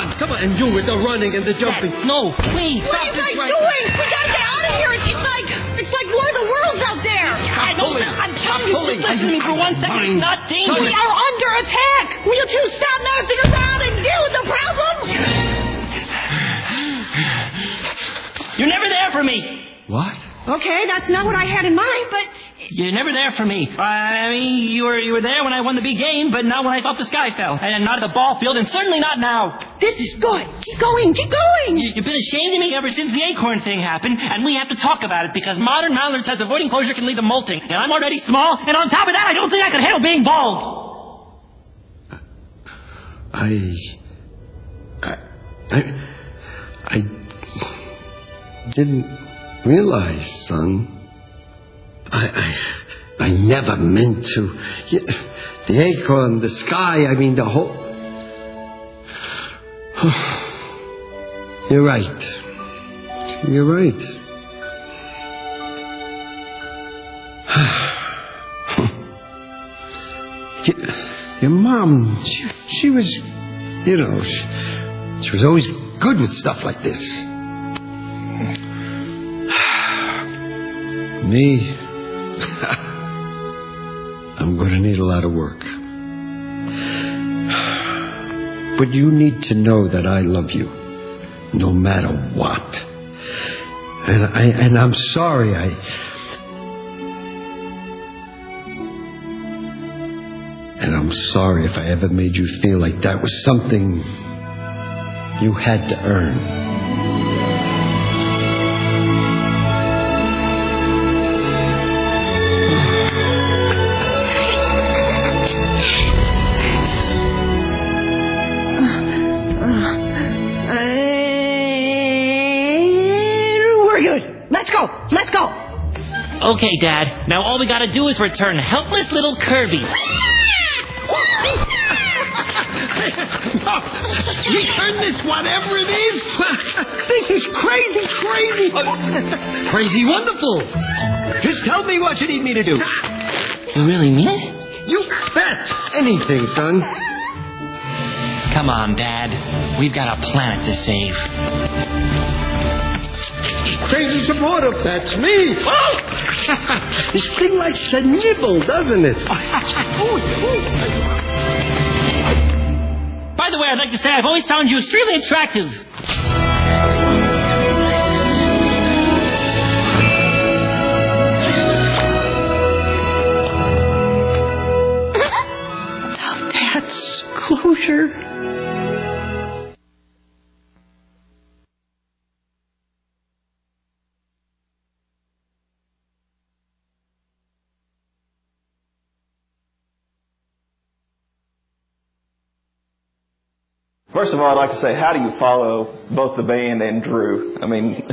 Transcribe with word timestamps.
on, 0.00 0.12
come 0.16 0.32
on. 0.32 0.42
And 0.42 0.58
you 0.58 0.72
with 0.72 0.86
the 0.86 0.96
running 0.96 1.36
and 1.36 1.44
the 1.46 1.54
jumping. 1.54 1.92
No, 2.06 2.32
please. 2.32 2.82
What 2.84 2.96
are 2.96 3.04
you 3.04 3.12
guys 3.12 3.36
doing? 3.36 3.84
We 3.92 4.04
gotta 4.08 4.32
get 4.32 4.40
out 4.40 4.64
of 4.64 4.72
here. 4.80 4.92
It's 4.96 5.24
like 5.28 5.48
it's 5.80 5.92
like 5.92 6.08
War 6.08 6.24
of 6.24 6.36
the 6.40 6.46
Worlds 6.48 6.82
out 6.88 7.00
there. 7.04 7.30
I 7.36 7.72
know. 7.76 7.92
pulling. 7.92 8.08
I'm 8.08 8.32
Stop 8.40 8.64
telling 8.64 8.68
you, 8.68 8.72
just 8.72 9.00
listen 9.00 9.18
to 9.20 9.26
me 9.28 9.40
for 9.40 9.54
one 9.54 9.74
second. 9.76 9.92
Fine. 9.92 10.16
It's 10.16 10.20
not 10.20 10.48
dangerous. 10.48 10.80
We 10.80 10.92
are 10.92 11.12
under 11.12 11.48
attack. 11.60 12.06
Will 12.24 12.36
you 12.36 12.46
two 12.48 12.66
stop 12.72 12.98
messing 13.04 13.40
around 13.52 13.80
and 13.84 13.94
deal 14.00 14.20
with 14.24 14.34
the 14.40 14.44
problem? 14.48 14.94
You're 18.56 18.68
never 18.68 18.88
there 18.88 19.10
for 19.12 19.24
me. 19.24 19.68
What? 19.86 20.16
Okay, 20.48 20.86
that's 20.86 21.08
not 21.08 21.24
what 21.26 21.36
I 21.36 21.44
had 21.44 21.64
in 21.64 21.74
mind, 21.74 22.06
but 22.10 22.24
You're 22.68 22.92
never 22.92 23.10
there 23.12 23.32
for 23.32 23.46
me. 23.46 23.68
I 23.78 24.28
mean, 24.28 24.64
you 24.70 24.84
were 24.84 24.98
you 24.98 25.12
were 25.12 25.22
there 25.22 25.42
when 25.44 25.52
I 25.52 25.62
won 25.62 25.76
the 25.76 25.80
big 25.82 25.96
game, 25.98 26.30
but 26.30 26.44
not 26.44 26.62
when 26.64 26.74
I 26.74 26.82
thought 26.82 26.98
the 26.98 27.06
sky 27.06 27.34
fell, 27.36 27.58
and 27.60 27.84
not 27.84 28.02
at 28.02 28.06
the 28.08 28.12
ball 28.12 28.38
field, 28.38 28.56
and 28.58 28.68
certainly 28.68 29.00
not 29.00 29.18
now. 29.18 29.58
this 29.80 29.98
is 29.98 30.14
good. 30.20 30.46
Keep 30.62 30.78
going. 30.78 31.14
Keep 31.14 31.30
going. 31.30 31.78
You- 31.78 31.92
You've 31.94 32.04
been 32.04 32.16
ashamed 32.16 32.54
of 32.54 32.60
me 32.60 32.74
ever 32.74 32.90
since 32.90 33.12
the 33.12 33.22
acorn 33.22 33.60
thing 33.60 33.80
happened, 33.80 34.20
and 34.20 34.44
we 34.44 34.54
have 34.56 34.68
to 34.68 34.74
talk 34.76 35.02
about 35.04 35.24
it 35.24 35.32
because 35.32 35.58
modern 35.58 35.94
knowledge 35.94 36.24
says 36.24 36.40
avoiding 36.40 36.68
closure 36.68 36.92
can 36.94 37.06
lead 37.06 37.16
to 37.16 37.22
molting, 37.22 37.60
and 37.62 37.72
I'm 37.72 37.90
already 37.90 38.18
small, 38.18 38.58
and 38.66 38.76
on 38.76 38.90
top 38.90 39.08
of 39.08 39.14
that, 39.14 39.26
I 39.26 39.32
don't 39.32 39.48
think 39.50 39.64
I 39.64 39.70
could 39.70 39.80
handle 39.80 40.00
being 40.00 40.22
bald. 40.22 40.60
I. 43.32 43.72
I. 45.02 45.16
I, 45.72 45.98
I 46.86 47.02
didn't 48.72 49.06
realize, 49.64 50.46
son. 50.46 50.99
I, 52.12 52.28
I. 52.28 52.56
I 53.20 53.28
never 53.28 53.76
meant 53.76 54.24
to. 54.24 54.58
The 55.68 55.78
acorn, 55.78 56.40
the 56.40 56.48
sky, 56.48 57.04
I 57.04 57.12
mean, 57.14 57.34
the 57.34 57.44
whole. 57.44 57.76
You're 61.70 61.84
right. 61.84 62.38
You're 63.46 63.66
right. 63.66 64.02
Your 71.42 71.50
mom, 71.50 72.24
she, 72.24 72.50
she 72.68 72.88
was, 72.90 73.06
you 73.86 73.96
know, 73.98 74.22
she, 74.22 74.38
she 75.22 75.30
was 75.32 75.44
always 75.44 75.66
good 76.00 76.20
with 76.20 76.32
stuff 76.34 76.64
like 76.64 76.82
this. 76.82 77.00
Me, 81.24 81.76
I'm 84.40 84.56
going 84.56 84.70
to 84.70 84.78
need 84.78 84.98
a 84.98 85.04
lot 85.04 85.24
of 85.24 85.32
work. 85.32 85.60
But 88.78 88.94
you 88.94 89.10
need 89.10 89.42
to 89.44 89.54
know 89.54 89.88
that 89.88 90.06
I 90.06 90.20
love 90.20 90.52
you, 90.52 90.64
no 91.52 91.70
matter 91.72 92.16
what. 92.34 92.80
And 94.08 94.24
I 94.24 94.44
and 94.44 94.78
I'm 94.78 94.94
sorry 94.94 95.54
I. 95.54 95.66
And 100.82 100.96
I'm 100.96 101.12
sorry 101.12 101.66
if 101.66 101.72
I 101.72 101.88
ever 101.88 102.08
made 102.08 102.36
you 102.38 102.46
feel 102.62 102.78
like 102.78 103.02
that 103.02 103.20
was 103.20 103.44
something 103.44 104.02
you 105.42 105.52
had 105.52 105.90
to 105.90 106.00
earn. 106.02 106.79
Okay, 126.50 126.76
Dad. 126.80 127.28
Now 127.28 127.42
all 127.42 127.60
we 127.60 127.66
gotta 127.66 127.86
do 127.86 128.08
is 128.08 128.18
return 128.18 128.58
helpless 128.58 129.12
little 129.12 129.36
Kirby. 129.36 129.78
Return 134.50 134.96
this, 134.96 135.22
whatever 135.22 135.76
it 135.78 135.88
is. 135.88 136.22
this 137.08 137.30
is 137.30 137.46
crazy, 137.54 138.04
crazy. 138.04 138.70
crazy 139.70 140.04
wonderful. 140.04 140.58
Just 141.40 141.64
tell 141.64 141.84
me 141.84 142.00
what 142.00 142.20
you 142.20 142.26
need 142.26 142.42
me 142.42 142.54
to 142.54 142.64
do. 142.64 142.76
You 143.76 143.86
really 143.86 144.10
mean 144.10 144.28
it? 144.28 144.88
You 144.88 145.08
bet. 145.32 145.72
Anything, 145.94 146.48
son. 146.48 146.80
Come 148.54 148.68
on, 148.68 148.96
Dad. 148.96 149.78
We've 149.78 149.94
got 149.94 150.18
a 150.18 150.20
planet 150.20 150.64
to 150.66 150.74
save. 150.74 151.14
Crazy 153.88 154.26
supporter, 154.26 154.82
that's 154.82 155.14
me. 155.16 155.54
Oh! 155.58 156.29
this 157.12 157.28
thing 157.38 157.56
likes 157.56 157.90
to 157.90 158.00
nibble, 158.00 158.60
doesn't 158.60 159.04
it? 159.04 159.16
By 163.36 163.50
the 163.50 163.58
way, 163.58 163.66
I'd 163.70 163.78
like 163.78 163.90
to 163.90 163.98
say 163.98 164.10
I've 164.10 164.24
always 164.24 164.46
found 164.46 164.70
you 164.70 164.78
extremely 164.78 165.16
attractive. 165.16 165.70
First 194.12 194.34
of 194.34 194.40
all, 194.40 194.50
I'd 194.50 194.54
like 194.54 194.70
to 194.70 194.80
say, 194.80 194.92
how 194.96 195.12
do 195.12 195.20
you 195.20 195.38
follow 195.38 195.96
both 196.10 196.36
the 196.36 196.42
band 196.42 196.82
and 196.82 197.00
Drew? 197.00 197.56
I 197.62 197.66
mean, 197.66 197.92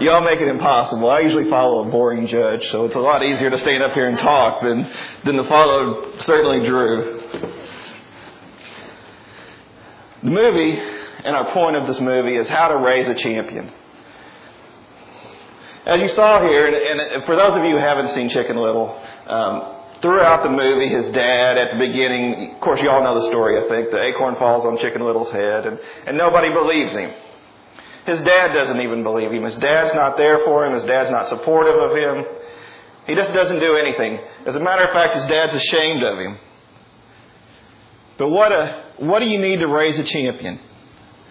y'all 0.00 0.20
make 0.20 0.38
it 0.38 0.48
impossible. 0.48 1.08
I 1.08 1.20
usually 1.20 1.48
follow 1.48 1.88
a 1.88 1.90
boring 1.90 2.26
judge, 2.26 2.70
so 2.70 2.84
it's 2.84 2.94
a 2.94 2.98
lot 2.98 3.24
easier 3.24 3.48
to 3.48 3.56
stand 3.56 3.82
up 3.82 3.92
here 3.92 4.06
and 4.06 4.18
talk 4.18 4.60
than, 4.62 4.82
than 5.24 5.42
to 5.42 5.48
follow 5.48 6.18
certainly 6.18 6.68
Drew. 6.68 7.22
The 10.22 10.30
movie, 10.30 10.76
and 10.76 11.34
our 11.34 11.54
point 11.54 11.76
of 11.76 11.86
this 11.86 12.00
movie, 12.00 12.36
is 12.36 12.46
how 12.46 12.68
to 12.68 12.76
raise 12.76 13.08
a 13.08 13.14
champion. 13.14 13.72
As 15.86 16.00
you 16.00 16.08
saw 16.08 16.42
here, 16.42 16.66
and, 16.66 17.00
and 17.00 17.24
for 17.24 17.34
those 17.34 17.56
of 17.56 17.64
you 17.64 17.78
who 17.78 17.80
haven't 17.80 18.14
seen 18.14 18.28
Chicken 18.28 18.56
Little, 18.56 19.02
um, 19.26 19.77
throughout 20.00 20.42
the 20.42 20.50
movie, 20.50 20.88
his 20.88 21.06
dad 21.08 21.58
at 21.58 21.72
the 21.72 21.78
beginning, 21.78 22.54
of 22.54 22.60
course, 22.60 22.80
you 22.82 22.90
all 22.90 23.02
know 23.02 23.20
the 23.20 23.28
story, 23.28 23.58
I 23.58 23.68
think. 23.68 23.90
The 23.90 24.02
acorn 24.02 24.36
falls 24.36 24.64
on 24.64 24.78
Chicken 24.78 25.04
Little's 25.04 25.30
head, 25.30 25.66
and, 25.66 25.78
and 26.06 26.16
nobody 26.16 26.52
believes 26.52 26.92
him. 26.92 27.12
His 28.06 28.20
dad 28.20 28.54
doesn't 28.54 28.80
even 28.80 29.02
believe 29.02 29.30
him. 29.32 29.42
His 29.42 29.56
dad's 29.56 29.94
not 29.94 30.16
there 30.16 30.38
for 30.44 30.64
him. 30.66 30.72
His 30.72 30.84
dad's 30.84 31.10
not 31.10 31.28
supportive 31.28 31.76
of 31.76 31.96
him. 31.96 32.24
He 33.06 33.14
just 33.14 33.32
doesn't 33.32 33.58
do 33.58 33.76
anything. 33.76 34.18
As 34.46 34.54
a 34.54 34.60
matter 34.60 34.84
of 34.84 34.90
fact, 34.90 35.14
his 35.14 35.24
dad's 35.26 35.54
ashamed 35.54 36.02
of 36.02 36.18
him. 36.18 36.38
But 38.18 38.28
what 38.30 38.52
a 38.52 38.84
what 38.98 39.20
do 39.20 39.28
you 39.28 39.38
need 39.38 39.60
to 39.60 39.68
raise 39.68 39.98
a 39.98 40.04
champion? 40.04 40.58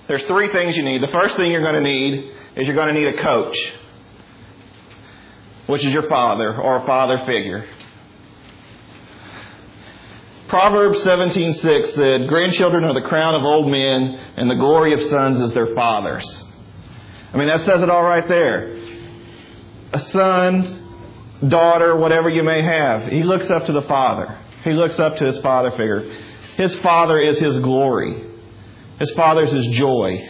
There's 0.08 0.24
three 0.24 0.52
things 0.52 0.78
you 0.78 0.84
need. 0.84 1.02
The 1.02 1.12
first 1.12 1.36
thing 1.36 1.52
you're 1.52 1.62
going 1.62 1.76
to 1.76 1.82
need 1.82 2.32
is 2.56 2.66
you're 2.66 2.76
going 2.76 2.94
to 2.94 3.00
need 3.00 3.08
a 3.08 3.22
coach, 3.22 3.58
which 5.68 5.84
is 5.84 5.92
your 5.92 6.08
father 6.08 6.56
or 6.56 6.78
a 6.78 6.86
father 6.86 7.24
figure. 7.26 7.66
Proverbs 10.48 11.04
17:6 11.04 11.94
said, 11.94 12.28
"Grandchildren 12.28 12.86
are 12.86 12.94
the 12.94 13.08
crown 13.08 13.36
of 13.36 13.44
old 13.44 13.68
men, 13.70 14.18
and 14.38 14.50
the 14.50 14.56
glory 14.56 14.94
of 14.94 15.02
sons 15.02 15.42
is 15.42 15.52
their 15.52 15.76
fathers." 15.76 16.44
I 17.34 17.38
mean, 17.38 17.50
that 17.50 17.62
says 17.62 17.84
it 17.84 17.90
all 17.90 18.04
right 18.04 18.28
there. 18.28 18.76
A 19.92 20.00
son, 20.00 20.82
daughter, 21.46 21.96
whatever 21.96 22.30
you 22.30 22.44
may 22.44 22.62
have, 22.62 23.08
he 23.08 23.24
looks 23.24 23.50
up 23.50 23.66
to 23.66 23.74
the 23.74 23.82
father. 23.84 24.36
He 24.64 24.74
looks 24.74 25.00
up 25.00 25.18
to 25.18 25.26
his 25.26 25.38
father 25.40 25.72
figure. 25.72 26.04
His 26.56 26.76
father 26.78 27.20
is 27.20 27.40
his 27.40 27.60
glory. 27.60 28.24
His 29.00 29.12
father 29.12 29.42
is 29.42 29.52
his 29.52 29.68
joy. 29.68 30.30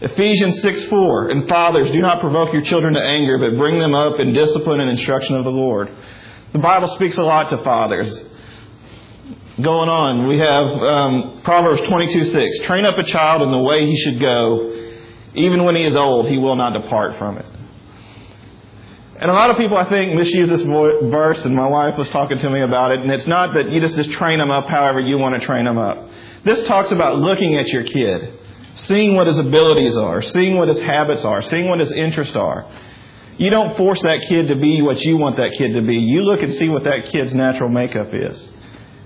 Ephesians 0.00 0.62
6 0.62 0.84
4. 0.84 1.28
And 1.28 1.48
fathers, 1.48 1.90
do 1.90 2.00
not 2.00 2.20
provoke 2.20 2.52
your 2.52 2.62
children 2.62 2.94
to 2.94 3.00
anger, 3.00 3.38
but 3.38 3.58
bring 3.58 3.78
them 3.78 3.94
up 3.94 4.18
in 4.18 4.32
discipline 4.32 4.80
and 4.80 4.90
instruction 4.90 5.36
of 5.36 5.44
the 5.44 5.50
Lord. 5.50 5.90
The 6.52 6.58
Bible 6.58 6.88
speaks 6.88 7.18
a 7.18 7.22
lot 7.22 7.50
to 7.50 7.58
fathers. 7.58 8.24
Going 9.60 9.88
on, 9.88 10.28
we 10.28 10.38
have 10.38 10.66
um, 10.66 11.40
Proverbs 11.42 11.80
22 11.82 12.24
6. 12.24 12.58
Train 12.60 12.84
up 12.84 12.96
a 12.96 13.02
child 13.02 13.42
in 13.42 13.50
the 13.50 13.58
way 13.58 13.86
he 13.86 13.96
should 13.96 14.20
go. 14.20 14.72
Even 15.34 15.64
when 15.64 15.76
he 15.76 15.84
is 15.84 15.96
old, 15.96 16.28
he 16.28 16.38
will 16.38 16.56
not 16.56 16.72
depart 16.72 17.18
from 17.18 17.38
it. 17.38 17.46
And 19.20 19.30
a 19.32 19.34
lot 19.34 19.50
of 19.50 19.56
people, 19.56 19.76
I 19.76 19.88
think, 19.88 20.14
misuse 20.14 20.48
this 20.48 20.62
verse, 20.62 21.44
and 21.44 21.54
my 21.54 21.66
wife 21.66 21.98
was 21.98 22.08
talking 22.10 22.38
to 22.38 22.50
me 22.50 22.62
about 22.62 22.92
it. 22.92 23.00
And 23.00 23.10
it's 23.10 23.26
not 23.26 23.52
that 23.54 23.68
you 23.70 23.80
just, 23.80 23.96
just 23.96 24.12
train 24.12 24.38
them 24.38 24.52
up 24.52 24.68
however 24.68 25.00
you 25.00 25.18
want 25.18 25.38
to 25.38 25.44
train 25.44 25.64
them 25.64 25.76
up. 25.76 26.08
This 26.44 26.62
talks 26.62 26.92
about 26.92 27.18
looking 27.18 27.56
at 27.56 27.66
your 27.66 27.82
kid, 27.82 28.32
seeing 28.74 29.16
what 29.16 29.26
his 29.26 29.38
abilities 29.38 29.96
are, 29.96 30.22
seeing 30.22 30.56
what 30.56 30.68
his 30.68 30.78
habits 30.78 31.24
are, 31.24 31.42
seeing 31.42 31.68
what 31.68 31.80
his 31.80 31.90
interests 31.90 32.36
are. 32.36 32.64
You 33.38 33.50
don't 33.50 33.76
force 33.76 34.02
that 34.02 34.26
kid 34.28 34.48
to 34.48 34.56
be 34.56 34.82
what 34.82 35.00
you 35.00 35.16
want 35.16 35.36
that 35.36 35.52
kid 35.56 35.72
to 35.74 35.82
be. 35.82 35.94
You 35.94 36.22
look 36.22 36.42
and 36.42 36.52
see 36.52 36.68
what 36.68 36.84
that 36.84 37.06
kid's 37.06 37.32
natural 37.32 37.68
makeup 37.68 38.08
is. 38.12 38.48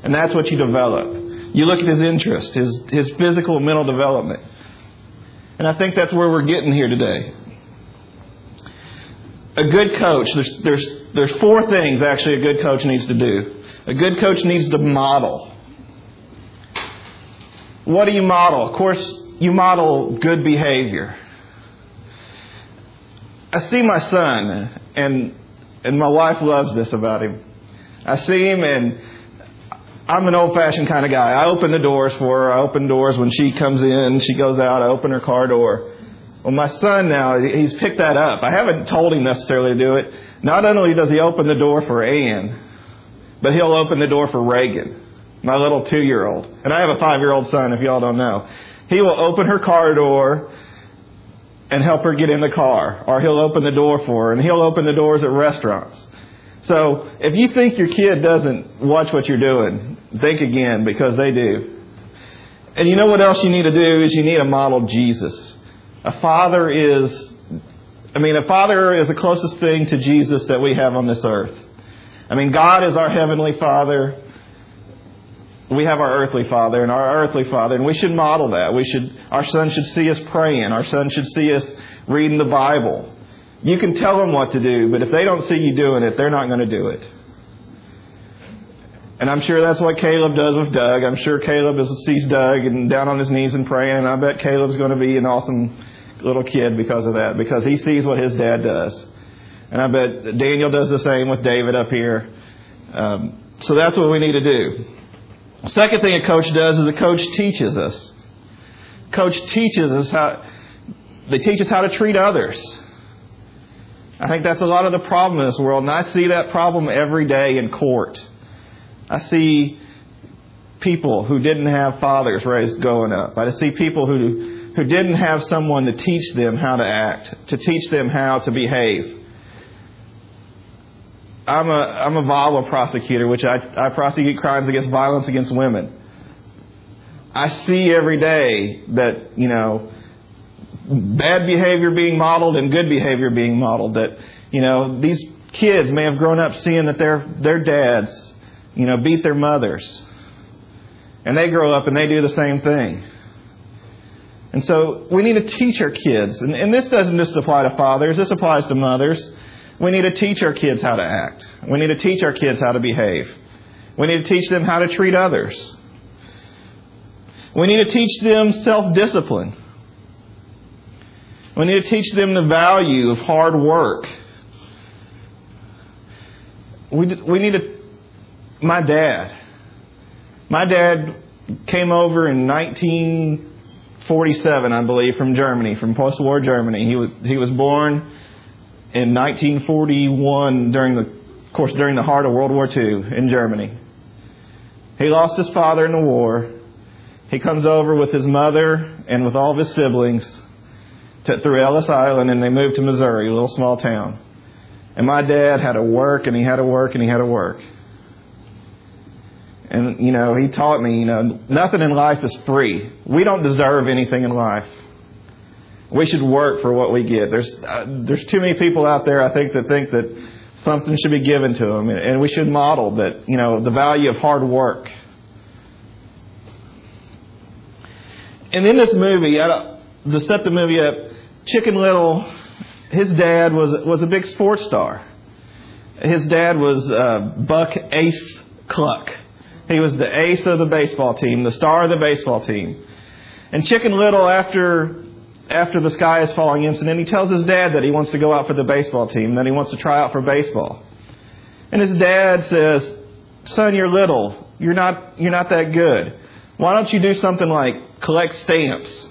And 0.02 0.14
that's 0.14 0.34
what 0.34 0.50
you 0.50 0.56
develop. 0.56 1.14
You 1.55 1.67
look 1.67 1.81
at 1.81 1.87
his 1.87 2.00
interest, 2.00 2.55
his, 2.55 2.84
his 2.90 3.11
physical 3.11 3.58
and 3.58 3.67
mental 3.67 3.84
development. 3.84 4.43
And 5.58 5.69
I 5.69 5.76
think 5.76 5.94
that's 5.94 6.12
where 6.14 6.31
we're 6.31 6.46
getting 6.46 6.73
here 6.73 6.88
today. 6.88 7.34
A 9.56 9.64
good 9.69 9.94
coach, 9.96 10.32
there's, 10.32 10.58
there's, 10.62 10.88
there's 11.14 11.32
four 11.32 11.70
things 11.70 12.00
actually 12.00 12.37
a 12.37 12.40
good 12.40 12.62
coach 12.62 12.87
needs 12.87 13.06
to 13.06 13.14
do. 13.14 13.64
A 13.87 13.93
good 13.93 14.19
coach 14.19 14.43
needs 14.44 14.67
to 14.70 14.78
model. 14.78 15.55
What 17.85 18.06
do 18.06 18.12
you 18.12 18.23
model? 18.23 18.70
Of 18.70 18.76
course, 18.76 19.14
you 19.40 19.52
model 19.52 20.17
good 20.19 20.43
behavior. 20.43 21.19
I 23.52 23.58
see 23.58 23.82
my 23.82 23.99
son, 23.99 24.81
and 24.94 25.34
and 25.84 25.99
my 25.99 26.08
wife 26.08 26.38
loves 26.40 26.75
this 26.75 26.93
about 26.93 27.22
him. 27.22 27.44
I 28.04 28.16
see 28.16 28.46
him, 28.46 28.64
and 28.64 28.99
I'm 30.08 30.26
an 30.26 30.34
old-fashioned 30.34 30.88
kind 30.88 31.04
of 31.04 31.12
guy. 31.12 31.32
I 31.32 31.44
open 31.46 31.70
the 31.70 31.78
doors 31.78 32.14
for 32.14 32.44
her. 32.44 32.52
I 32.52 32.60
open 32.60 32.88
doors 32.88 33.19
when 33.19 33.31
she 33.31 33.52
comes 33.52 33.82
in. 33.82 34.20
She 34.20 34.34
goes 34.34 34.58
out. 34.58 34.82
I 34.82 34.87
open 34.87 35.10
her 35.10 35.20
car 35.20 35.46
door. 35.46 35.93
Well, 36.43 36.52
my 36.52 36.66
son 36.66 37.08
now, 37.08 37.38
he's 37.40 37.75
picked 37.75 37.99
that 37.99 38.16
up. 38.16 38.43
I 38.43 38.50
haven't 38.50 38.88
told 38.88 39.12
him 39.12 39.22
necessarily 39.22 39.75
to 39.75 39.78
do 39.78 39.96
it. 39.96 40.14
Not 40.43 40.64
only 40.64 40.94
does 40.94 41.10
he 41.10 41.20
open 41.20 41.46
the 41.46 41.54
door 41.54 41.82
for 41.82 42.02
Ann, 42.02 42.58
but 43.40 43.52
he'll 43.52 43.72
open 43.72 44.00
the 44.00 44.08
door 44.08 44.28
for 44.28 44.43
Reagan, 44.43 45.00
my 45.43 45.56
little 45.56 45.84
two-year-old. 45.84 46.46
And 46.64 46.72
I 46.72 46.81
have 46.81 46.90
a 46.90 46.99
five-year-old 46.99 47.49
son, 47.49 47.72
if 47.72 47.81
y'all 47.81 48.00
don't 48.00 48.16
know. 48.16 48.49
He 48.88 49.00
will 49.00 49.25
open 49.25 49.46
her 49.46 49.60
car 49.60 49.94
door 49.94 50.50
and 51.73 51.83
help 51.83 52.03
her 52.03 52.15
get 52.15 52.29
in 52.29 52.43
the 52.43 52.51
car, 52.51 53.03
or 53.07 53.23
he'll 53.23 53.39
open 53.39 53.65
the 53.65 53.73
door 53.73 54.05
for 54.05 54.27
her, 54.27 54.33
and 54.33 54.43
he'll 54.43 54.61
open 54.61 54.85
the 54.85 54.93
doors 54.93 55.23
at 55.23 55.31
restaurants. 55.31 56.07
So 56.65 57.11
if 57.19 57.35
you 57.35 57.49
think 57.49 57.79
your 57.79 57.89
kid 57.89 58.23
doesn't 58.23 58.83
watch 58.83 59.11
what 59.11 59.27
you're 59.27 59.41
doing, 59.41 59.97
think 60.21 60.43
again 60.43 60.85
because 60.85 61.17
they 61.17 61.31
do. 61.31 61.81
And 62.77 62.87
you 62.87 62.95
know 62.95 63.07
what 63.07 63.23
else 63.23 63.43
you 63.43 63.49
need 63.49 63.63
to 63.63 63.71
do 63.71 64.03
is 64.03 64.13
you 64.13 64.23
need 64.23 64.37
to 64.37 64.45
model 64.45 64.87
Jesus. 64.87 65.55
A 66.05 66.13
father 66.21 66.69
is, 66.69 67.33
I 68.15 68.19
mean, 68.19 68.37
a 68.37 68.47
father 68.47 68.99
is 68.99 69.09
the 69.09 69.15
closest 69.15 69.57
thing 69.57 69.87
to 69.87 69.97
Jesus 69.97 70.45
that 70.47 70.61
we 70.61 70.75
have 70.75 70.93
on 70.93 71.07
this 71.07 71.25
earth. 71.25 71.59
I 72.29 72.35
mean, 72.35 72.53
God 72.53 72.87
is 72.87 72.99
our 72.99 73.09
heavenly 73.09 73.59
father 73.59 74.23
we 75.77 75.85
have 75.85 76.01
our 76.01 76.23
earthly 76.23 76.49
father 76.49 76.83
and 76.83 76.91
our 76.91 77.25
earthly 77.25 77.45
father, 77.45 77.75
and 77.75 77.85
we 77.85 77.95
should 77.95 78.13
model 78.13 78.51
that. 78.51 78.73
We 78.75 78.85
should, 78.85 79.17
our 79.31 79.45
son 79.45 79.71
should 79.71 79.87
see 79.87 80.11
us 80.11 80.21
praying. 80.31 80.65
Our 80.65 80.85
son 80.85 81.09
should 81.11 81.27
see 81.29 81.53
us 81.53 81.71
reading 82.09 82.39
the 82.39 82.45
Bible. 82.45 83.15
You 83.63 83.79
can 83.79 83.95
tell 83.95 84.19
them 84.19 84.33
what 84.33 84.53
to 84.53 84.61
do, 84.61 84.91
but 84.91 85.03
if 85.03 85.11
they 85.11 85.25
don't 85.25 85.43
see 85.45 85.57
you 85.57 85.75
doing 85.77 86.03
it, 86.03 86.17
they're 86.17 86.31
not 86.31 86.47
going 86.47 86.61
to 86.61 86.67
do 86.67 86.89
it. 86.89 87.09
And 89.21 89.31
I'm 89.31 89.41
sure 89.41 89.61
that's 89.61 89.81
what 89.81 89.99
Caleb 89.99 90.35
does 90.35 90.57
with 90.57 90.73
Doug. 90.73 91.05
I'm 91.05 91.15
sure 91.15 91.39
Caleb 91.39 91.79
is, 91.79 92.05
sees 92.07 92.27
Doug 92.27 92.57
and 92.57 92.91
down 92.91 93.07
on 93.07 93.21
his 93.21 93.31
knees 93.31 93.55
and 93.55 93.65
praying, 93.67 93.99
and 93.99 94.09
I 94.09 94.17
bet 94.17 94.41
Caleb's 94.41 94.77
going 94.77 94.91
to 94.91 94.97
be 94.97 95.17
an 95.17 95.27
awesome 95.27 95.77
little 96.23 96.43
kid 96.43 96.77
because 96.77 97.07
of 97.07 97.15
that, 97.15 97.35
because 97.39 97.65
he 97.65 97.77
sees 97.77 98.05
what 98.05 98.19
his 98.19 98.35
dad 98.35 98.65
does. 98.65 99.07
And 99.71 99.81
I 99.81 99.87
bet 99.87 100.25
Daniel 100.39 100.71
does 100.71 100.91
the 100.91 100.99
same 100.99 101.29
with 101.29 101.45
David 101.45 101.77
up 101.77 101.89
here. 101.89 102.35
Um, 102.93 103.55
so 103.61 103.77
that's 103.77 103.97
what 103.97 104.11
we 104.11 104.19
need 104.19 104.33
to 104.33 104.41
do. 104.41 105.01
Second 105.67 106.00
thing 106.00 106.14
a 106.14 106.26
coach 106.26 106.53
does 106.53 106.79
is 106.79 106.87
a 106.87 106.93
coach 106.93 107.23
teaches 107.32 107.76
us. 107.79 108.12
Coach 109.12 109.41
teaches 109.47 109.93
us 109.93 110.11
how 110.11 110.44
they 111.31 111.38
teach 111.38 111.61
us 111.61 111.69
how 111.69 111.82
to 111.82 111.88
treat 111.88 112.17
others. 112.17 112.79
I 114.19 114.29
think 114.29 114.44
that's 114.44 114.61
a 114.61 114.67
lot 114.67 114.87
of 114.87 114.93
the 114.93 115.06
problem 115.06 115.41
in 115.41 115.47
this 115.47 115.59
world, 115.59 115.85
and 115.85 115.91
I 115.91 116.03
see 116.12 116.29
that 116.29 116.50
problem 116.50 116.88
every 116.88 117.26
day 117.26 117.59
in 117.59 117.70
court. 117.70 118.25
I 119.09 119.19
see 119.19 119.79
people 120.81 121.25
who 121.25 121.38
didn't 121.38 121.67
have 121.67 122.00
fathers 122.00 122.44
raised 122.44 122.81
growing 122.81 123.12
up. 123.12 123.38
I 123.38 123.50
see 123.50 123.70
people 123.70 124.06
who 124.06 124.73
who 124.75 124.85
didn't 124.85 125.14
have 125.14 125.44
someone 125.44 125.85
to 125.85 125.93
teach 125.93 126.32
them 126.35 126.56
how 126.56 126.76
to 126.76 126.85
act, 126.85 127.49
to 127.49 127.56
teach 127.56 127.91
them 127.91 128.09
how 128.09 128.38
to 128.41 128.50
behave. 128.50 129.22
I'm 131.47 131.69
a 131.69 131.73
I'm 131.73 132.17
a 132.17 132.23
VAWA 132.23 132.69
prosecutor, 132.69 133.27
which 133.27 133.44
I, 133.44 133.87
I 133.87 133.91
prosecute 133.91 134.39
crimes 134.39 134.69
against 134.69 134.91
violence 134.91 135.27
against 135.29 135.50
women. 135.50 135.99
I 137.35 137.49
see 137.49 137.91
every 137.93 138.21
day 138.21 138.85
that 138.89 139.37
you 139.37 139.49
know 139.49 139.91
bad 140.85 141.47
behavior 141.47 141.91
being 141.91 142.17
modeled 142.19 142.56
and 142.56 142.71
good 142.71 142.89
behavior 142.89 143.31
being 143.31 143.59
modeled. 143.59 143.94
That 143.94 144.19
you 144.50 144.61
know 144.61 145.00
these 145.00 145.25
kids 145.53 145.91
may 145.91 146.05
have 146.05 146.19
grown 146.19 146.39
up 146.39 146.55
seeing 146.56 146.87
that 146.87 146.99
their 146.99 147.27
their 147.41 147.59
dads 147.59 148.33
you 148.77 148.87
know 148.87 148.99
beat 148.99 149.25
their 149.25 149.35
mothers, 149.35 150.03
and 151.25 151.37
they 151.37 151.49
grow 151.49 151.73
up 151.73 151.88
and 151.88 151.97
they 151.97 152.06
do 152.06 152.21
the 152.21 152.29
same 152.29 152.61
thing. 152.61 153.05
And 154.53 154.65
so 154.65 155.09
we 155.11 155.23
need 155.23 155.35
to 155.35 155.45
teach 155.45 155.81
our 155.81 155.91
kids, 155.91 156.41
and, 156.43 156.55
and 156.55 156.73
this 156.73 156.87
doesn't 156.87 157.17
just 157.17 157.35
apply 157.35 157.62
to 157.65 157.71
fathers. 157.71 158.17
This 158.17 158.31
applies 158.31 158.67
to 158.67 158.77
mothers. 158.77 159.33
We 159.82 159.90
need 159.90 160.02
to 160.02 160.12
teach 160.12 160.43
our 160.44 160.52
kids 160.52 160.81
how 160.81 160.94
to 160.94 161.02
act. 161.02 161.44
We 161.69 161.81
need 161.81 161.88
to 161.88 161.96
teach 161.96 162.23
our 162.23 162.32
kids 162.32 162.61
how 162.61 162.70
to 162.70 162.79
behave. 162.79 163.29
We 163.99 164.06
need 164.06 164.25
to 164.25 164.29
teach 164.29 164.49
them 164.49 164.62
how 164.62 164.79
to 164.79 164.87
treat 164.87 165.17
others. 165.17 165.76
We 167.55 167.67
need 167.67 167.88
to 167.88 167.90
teach 167.90 168.20
them 168.23 168.52
self 168.52 168.94
discipline. 168.94 169.56
We 171.56 171.64
need 171.67 171.82
to 171.82 171.90
teach 171.90 172.12
them 172.12 172.32
the 172.32 172.46
value 172.49 173.11
of 173.11 173.19
hard 173.19 173.61
work. 173.61 174.06
We, 176.93 177.06
we 177.06 177.40
need 177.40 177.52
to. 177.52 177.81
My 178.62 178.82
dad. 178.82 179.37
My 180.49 180.64
dad 180.64 181.17
came 181.67 181.90
over 181.90 182.28
in 182.28 182.46
1947, 182.46 184.73
I 184.73 184.85
believe, 184.85 185.17
from 185.17 185.35
Germany, 185.35 185.75
from 185.75 185.96
post 185.96 186.20
war 186.20 186.40
Germany. 186.40 186.85
He 186.85 186.94
was, 186.94 187.11
he 187.25 187.37
was 187.37 187.50
born 187.50 188.12
in 188.94 189.15
1941 189.15 190.71
during 190.71 190.94
the, 190.97 191.03
of 191.03 191.53
course, 191.53 191.73
during 191.73 191.97
the 191.97 192.03
heart 192.03 192.27
of 192.27 192.33
World 192.33 192.50
War 192.50 192.67
II 192.67 193.17
in 193.17 193.29
Germany. 193.29 193.79
He 194.99 195.06
lost 195.09 195.37
his 195.37 195.49
father 195.50 195.87
in 195.87 195.93
the 195.93 196.00
war. 196.00 196.50
He 197.31 197.39
comes 197.39 197.65
over 197.65 197.94
with 197.94 198.12
his 198.12 198.27
mother 198.27 198.75
and 199.09 199.25
with 199.25 199.35
all 199.35 199.53
of 199.53 199.56
his 199.56 199.73
siblings 199.75 200.40
to, 201.25 201.40
through 201.40 201.62
Ellis 201.62 201.88
Island, 201.88 202.31
and 202.31 202.43
they 202.43 202.50
moved 202.50 202.76
to 202.76 202.83
Missouri, 202.83 203.28
a 203.28 203.33
little 203.33 203.49
small 203.49 203.76
town. 203.76 204.19
And 204.95 205.07
my 205.07 205.23
dad 205.23 205.61
had 205.61 205.73
to 205.73 205.83
work, 205.83 206.26
and 206.26 206.37
he 206.37 206.43
had 206.43 206.57
to 206.57 206.64
work, 206.64 206.95
and 206.95 207.02
he 207.02 207.09
had 207.09 207.19
to 207.19 207.26
work. 207.26 207.62
And, 209.71 210.05
you 210.05 210.12
know, 210.12 210.37
he 210.37 210.49
taught 210.49 210.83
me, 210.83 210.99
you 210.99 211.07
know, 211.07 211.40
nothing 211.49 211.81
in 211.81 211.93
life 211.93 212.23
is 212.23 212.37
free. 212.45 212.93
We 213.07 213.25
don't 213.25 213.43
deserve 213.43 213.88
anything 213.88 214.25
in 214.25 214.31
life. 214.31 214.69
We 215.94 216.06
should 216.06 216.22
work 216.22 216.62
for 216.62 216.72
what 216.72 216.92
we 216.92 217.04
get. 217.04 217.30
There's 217.30 217.50
uh, 217.62 217.84
there's 218.04 218.25
too 218.26 218.40
many 218.40 218.58
people 218.58 218.87
out 218.87 219.04
there 219.04 219.22
I 219.22 219.32
think 219.32 219.52
that 219.52 219.68
think 219.68 219.90
that 219.90 220.28
something 220.64 220.96
should 221.02 221.11
be 221.11 221.22
given 221.22 221.54
to 221.54 221.66
them, 221.66 221.90
and 221.90 222.20
we 222.20 222.28
should 222.28 222.49
model 222.49 222.96
that 222.96 223.28
you 223.28 223.37
know 223.37 223.62
the 223.62 223.70
value 223.70 224.11
of 224.11 224.16
hard 224.16 224.42
work. 224.42 224.90
And 228.52 228.66
in 228.66 228.76
this 228.76 228.92
movie, 228.92 229.40
I 229.40 229.78
to 230.11 230.20
set 230.20 230.44
the 230.44 230.50
movie 230.50 230.80
up, 230.80 230.94
Chicken 231.46 231.75
Little, 231.75 232.30
his 232.90 233.11
dad 233.12 233.52
was 233.52 233.84
was 233.84 234.02
a 234.02 234.06
big 234.06 234.26
sports 234.26 234.64
star. 234.64 235.04
His 236.00 236.26
dad 236.26 236.58
was 236.58 236.90
uh, 236.90 237.34
Buck 237.38 237.76
Ace 237.92 238.42
Cluck. 238.66 239.16
He 239.68 239.78
was 239.78 239.96
the 239.96 240.18
ace 240.18 240.44
of 240.46 240.58
the 240.58 240.66
baseball 240.66 241.14
team, 241.14 241.44
the 241.44 241.52
star 241.52 241.84
of 241.84 241.90
the 241.90 241.96
baseball 241.96 242.44
team. 242.44 242.84
And 243.52 243.64
Chicken 243.64 243.92
Little, 243.92 244.28
after 244.28 245.01
after 245.52 245.80
the 245.80 245.90
sky 245.90 246.23
is 246.23 246.32
falling 246.32 246.64
incident, 246.64 246.99
he 246.99 247.04
tells 247.04 247.30
his 247.30 247.44
dad 247.44 247.73
that 247.75 247.82
he 247.82 247.90
wants 247.90 248.11
to 248.11 248.18
go 248.18 248.32
out 248.32 248.47
for 248.47 248.54
the 248.54 248.64
baseball 248.64 249.09
team, 249.09 249.35
that 249.37 249.47
he 249.47 249.52
wants 249.52 249.71
to 249.71 249.76
try 249.76 249.99
out 249.99 250.12
for 250.12 250.21
baseball. 250.21 250.82
And 251.71 251.80
his 251.80 251.92
dad 251.94 252.44
says, 252.44 252.94
Son, 253.44 253.75
you're 253.75 253.88
little. 253.88 254.47
You're 254.59 254.75
not, 254.75 255.18
you're 255.21 255.32
not 255.32 255.49
that 255.50 255.73
good. 255.73 256.18
Why 256.56 256.75
don't 256.75 256.92
you 256.92 257.00
do 257.00 257.14
something 257.14 257.49
like 257.49 258.00
collect 258.00 258.35
stamps? 258.37 259.09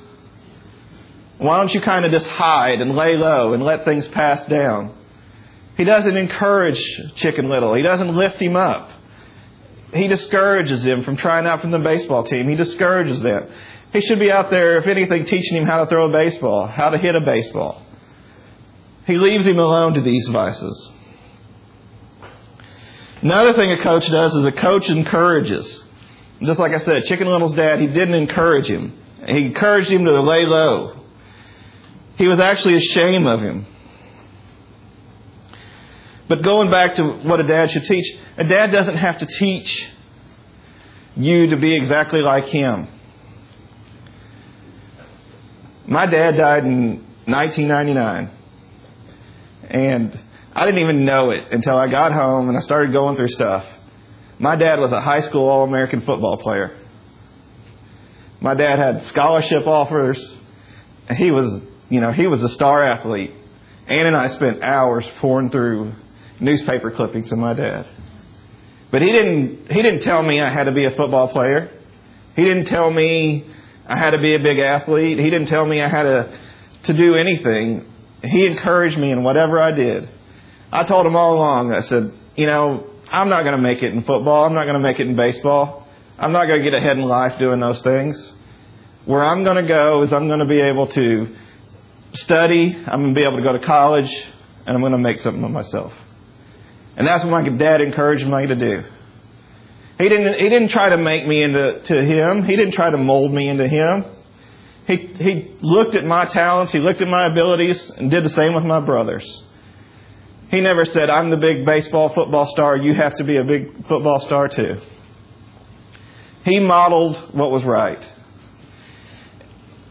Why 1.37 1.57
don't 1.57 1.73
you 1.73 1.81
kind 1.81 2.05
of 2.05 2.11
just 2.11 2.27
hide 2.27 2.81
and 2.81 2.95
lay 2.95 3.17
low 3.17 3.53
and 3.53 3.63
let 3.63 3.83
things 3.83 4.07
pass 4.07 4.45
down? 4.45 4.95
He 5.75 5.83
doesn't 5.83 6.15
encourage 6.15 6.81
Chicken 7.15 7.49
Little. 7.49 7.73
He 7.73 7.81
doesn't 7.81 8.15
lift 8.15 8.39
him 8.39 8.55
up. 8.55 8.89
He 9.93 10.07
discourages 10.07 10.85
him 10.85 11.03
from 11.03 11.17
trying 11.17 11.45
out 11.47 11.61
for 11.61 11.67
the 11.67 11.79
baseball 11.79 12.23
team. 12.23 12.47
He 12.47 12.55
discourages 12.55 13.21
them. 13.21 13.49
He 13.93 14.01
should 14.01 14.19
be 14.19 14.31
out 14.31 14.49
there, 14.49 14.77
if 14.77 14.87
anything, 14.87 15.25
teaching 15.25 15.57
him 15.57 15.65
how 15.65 15.83
to 15.83 15.89
throw 15.89 16.09
a 16.09 16.11
baseball, 16.11 16.67
how 16.67 16.89
to 16.89 16.97
hit 16.97 17.15
a 17.15 17.21
baseball. 17.21 17.85
He 19.05 19.17
leaves 19.17 19.45
him 19.45 19.59
alone 19.59 19.95
to 19.95 20.01
these 20.01 20.27
vices. 20.27 20.91
Another 23.21 23.53
thing 23.53 23.71
a 23.71 23.83
coach 23.83 24.07
does 24.09 24.33
is 24.33 24.45
a 24.45 24.51
coach 24.51 24.89
encourages. 24.89 25.83
Just 26.41 26.59
like 26.59 26.73
I 26.73 26.79
said, 26.79 27.05
Chicken 27.05 27.27
Little's 27.27 27.53
dad, 27.53 27.79
he 27.79 27.87
didn't 27.87 28.15
encourage 28.15 28.67
him. 28.67 28.97
He 29.27 29.45
encouraged 29.45 29.91
him 29.91 30.05
to 30.05 30.21
lay 30.21 30.45
low. 30.45 30.99
He 32.17 32.27
was 32.27 32.39
actually 32.39 32.75
ashamed 32.75 33.27
of 33.27 33.41
him. 33.41 33.65
But 36.27 36.43
going 36.43 36.71
back 36.71 36.95
to 36.95 37.03
what 37.03 37.39
a 37.39 37.43
dad 37.43 37.71
should 37.71 37.83
teach, 37.83 38.05
a 38.37 38.43
dad 38.43 38.71
doesn't 38.71 38.95
have 38.95 39.17
to 39.17 39.25
teach 39.25 39.87
you 41.15 41.47
to 41.47 41.57
be 41.57 41.75
exactly 41.75 42.21
like 42.21 42.45
him. 42.45 42.87
My 45.85 46.05
dad 46.05 46.37
died 46.37 46.63
in 46.63 47.05
1999. 47.25 48.29
And 49.69 50.19
I 50.53 50.65
didn't 50.65 50.81
even 50.81 51.05
know 51.05 51.31
it 51.31 51.51
until 51.51 51.77
I 51.77 51.87
got 51.87 52.11
home 52.11 52.49
and 52.49 52.57
I 52.57 52.61
started 52.61 52.91
going 52.91 53.15
through 53.15 53.29
stuff. 53.29 53.65
My 54.37 54.55
dad 54.55 54.79
was 54.79 54.91
a 54.91 55.01
high 55.01 55.21
school 55.21 55.47
All 55.47 55.63
American 55.63 56.01
football 56.01 56.37
player. 56.37 56.77
My 58.41 58.55
dad 58.55 58.79
had 58.79 59.05
scholarship 59.07 59.67
offers. 59.67 60.37
He 61.15 61.31
was, 61.31 61.61
you 61.89 62.01
know, 62.01 62.11
he 62.11 62.27
was 62.27 62.41
a 62.41 62.49
star 62.49 62.83
athlete. 62.83 63.31
Ann 63.87 64.07
and 64.07 64.15
I 64.15 64.29
spent 64.29 64.63
hours 64.63 65.09
pouring 65.19 65.51
through 65.51 65.93
newspaper 66.39 66.91
clippings 66.91 67.31
of 67.31 67.37
my 67.37 67.53
dad. 67.53 67.87
But 68.89 69.01
he 69.01 69.11
didn't 69.11 69.71
he 69.71 69.81
didn't 69.81 70.01
tell 70.01 70.21
me 70.21 70.41
I 70.41 70.49
had 70.49 70.65
to 70.65 70.71
be 70.71 70.85
a 70.85 70.91
football 70.91 71.29
player. 71.29 71.71
He 72.35 72.43
didn't 72.43 72.65
tell 72.65 72.89
me 72.89 73.45
I 73.87 73.97
had 73.97 74.11
to 74.11 74.19
be 74.19 74.35
a 74.35 74.39
big 74.39 74.59
athlete. 74.59 75.19
He 75.19 75.29
didn't 75.29 75.47
tell 75.47 75.65
me 75.65 75.81
I 75.81 75.87
had 75.87 76.03
to 76.03 76.39
to 76.83 76.93
do 76.93 77.15
anything. 77.15 77.85
He 78.23 78.45
encouraged 78.45 78.97
me 78.97 79.11
in 79.11 79.23
whatever 79.23 79.59
I 79.59 79.71
did. 79.71 80.09
I 80.71 80.83
told 80.83 81.05
him 81.05 81.15
all 81.15 81.35
along, 81.35 81.73
I 81.73 81.81
said, 81.81 82.13
you 82.35 82.47
know, 82.47 82.87
I'm 83.09 83.29
not 83.29 83.43
going 83.43 83.55
to 83.55 83.61
make 83.61 83.83
it 83.83 83.93
in 83.93 84.03
football. 84.03 84.45
I'm 84.45 84.53
not 84.53 84.63
going 84.63 84.75
to 84.75 84.79
make 84.79 84.99
it 84.99 85.07
in 85.07 85.15
baseball. 85.15 85.87
I'm 86.17 86.31
not 86.31 86.45
going 86.45 86.63
to 86.63 86.63
get 86.63 86.73
ahead 86.73 86.97
in 86.97 87.03
life 87.03 87.37
doing 87.39 87.59
those 87.59 87.81
things. 87.81 88.33
Where 89.05 89.23
I'm 89.23 89.43
going 89.43 89.57
to 89.57 89.67
go 89.67 90.03
is 90.03 90.13
I'm 90.13 90.27
going 90.27 90.39
to 90.39 90.45
be 90.45 90.61
able 90.61 90.87
to 90.87 91.35
study, 92.13 92.75
I'm 92.75 93.01
going 93.01 93.15
to 93.15 93.19
be 93.19 93.25
able 93.25 93.37
to 93.37 93.43
go 93.43 93.53
to 93.53 93.65
college, 93.65 94.11
and 94.65 94.75
I'm 94.75 94.81
going 94.81 94.91
to 94.91 94.97
make 94.97 95.19
something 95.19 95.43
of 95.43 95.51
myself. 95.51 95.93
And 96.95 97.07
that's 97.07 97.23
what 97.23 97.31
my 97.31 97.49
dad 97.49 97.81
encouraged 97.81 98.25
me 98.25 98.47
to 98.47 98.55
do. 98.55 98.83
He 100.01 100.09
didn't, 100.09 100.39
he 100.39 100.49
didn't 100.49 100.69
try 100.69 100.89
to 100.89 100.97
make 100.97 101.27
me 101.27 101.43
into 101.43 101.79
to 101.79 102.03
him. 102.03 102.43
He 102.43 102.55
didn't 102.55 102.73
try 102.73 102.89
to 102.89 102.97
mold 102.97 103.31
me 103.31 103.47
into 103.47 103.67
him. 103.67 104.05
He, 104.87 104.95
he 105.19 105.57
looked 105.61 105.95
at 105.95 106.03
my 106.03 106.25
talents, 106.25 106.73
he 106.73 106.79
looked 106.79 107.01
at 107.01 107.07
my 107.07 107.25
abilities, 107.25 107.89
and 107.91 108.09
did 108.09 108.25
the 108.25 108.29
same 108.29 108.55
with 108.55 108.63
my 108.63 108.79
brothers. 108.79 109.43
He 110.49 110.59
never 110.59 110.85
said, 110.85 111.09
I'm 111.09 111.29
the 111.29 111.37
big 111.37 111.65
baseball, 111.65 112.13
football 112.13 112.47
star, 112.47 112.75
you 112.77 112.95
have 112.95 113.15
to 113.17 113.23
be 113.23 113.37
a 113.37 113.43
big 113.43 113.87
football 113.87 114.19
star 114.21 114.47
too. 114.47 114.81
He 116.43 116.59
modeled 116.59 117.17
what 117.33 117.51
was 117.51 117.63
right. 117.63 118.05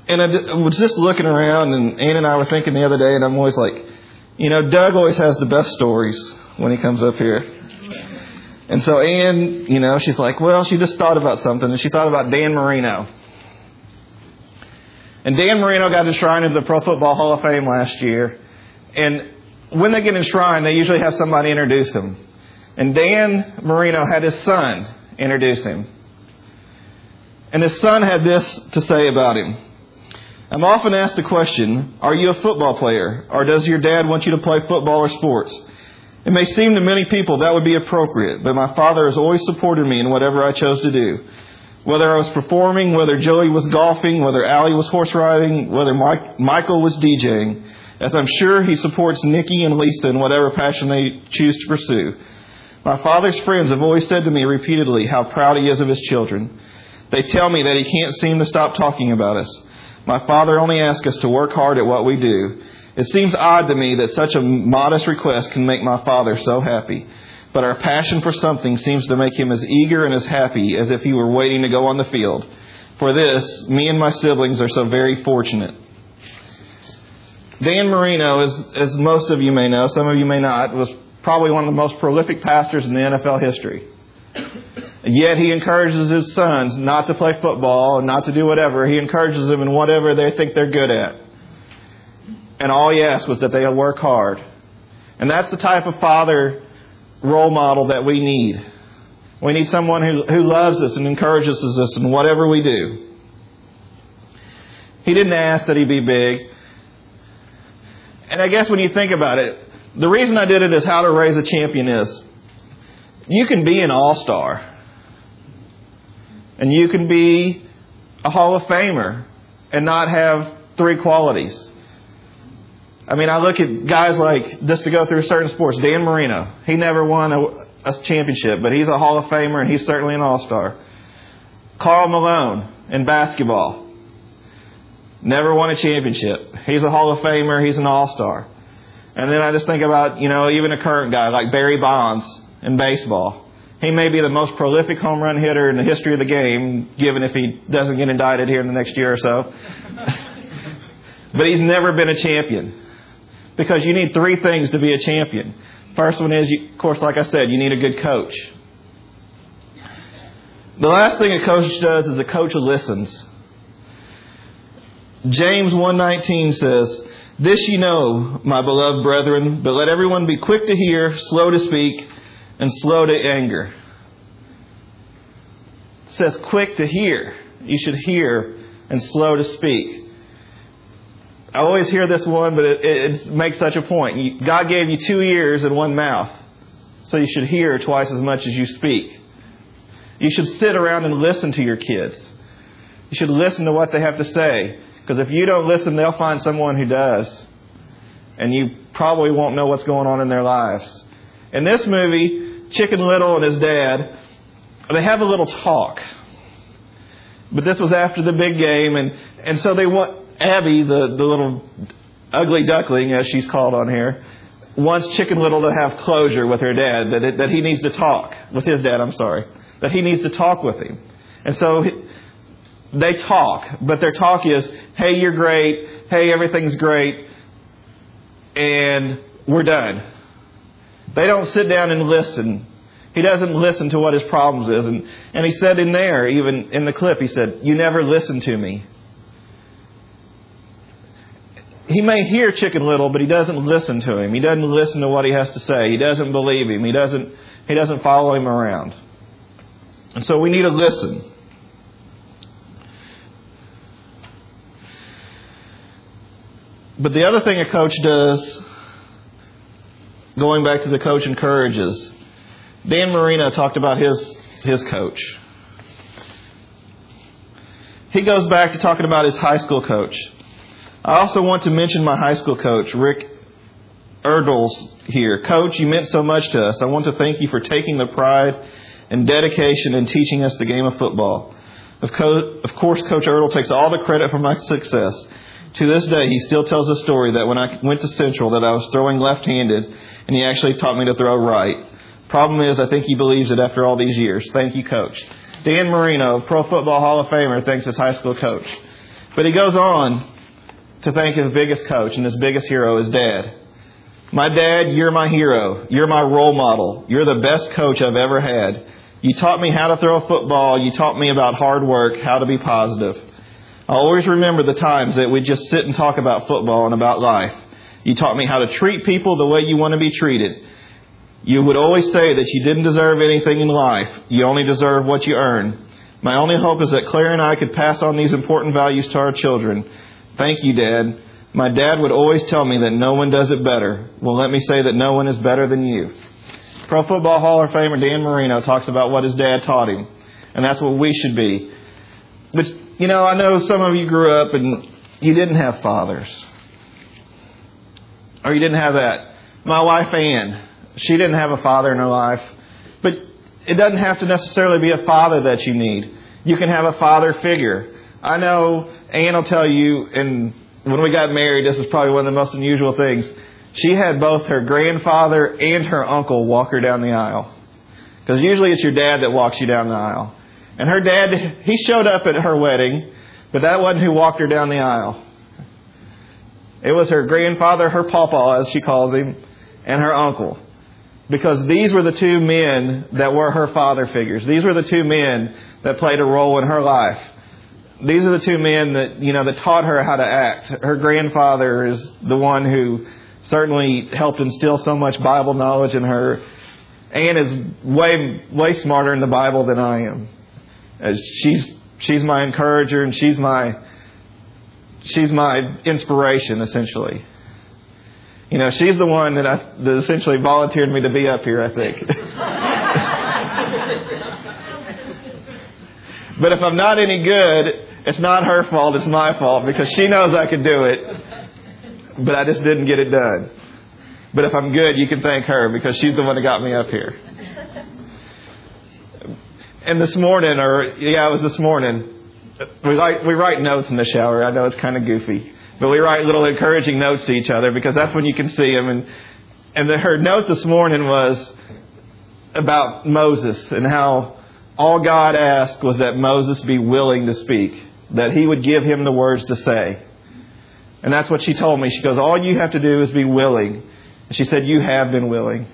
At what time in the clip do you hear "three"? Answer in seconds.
120.76-120.96, 154.14-154.36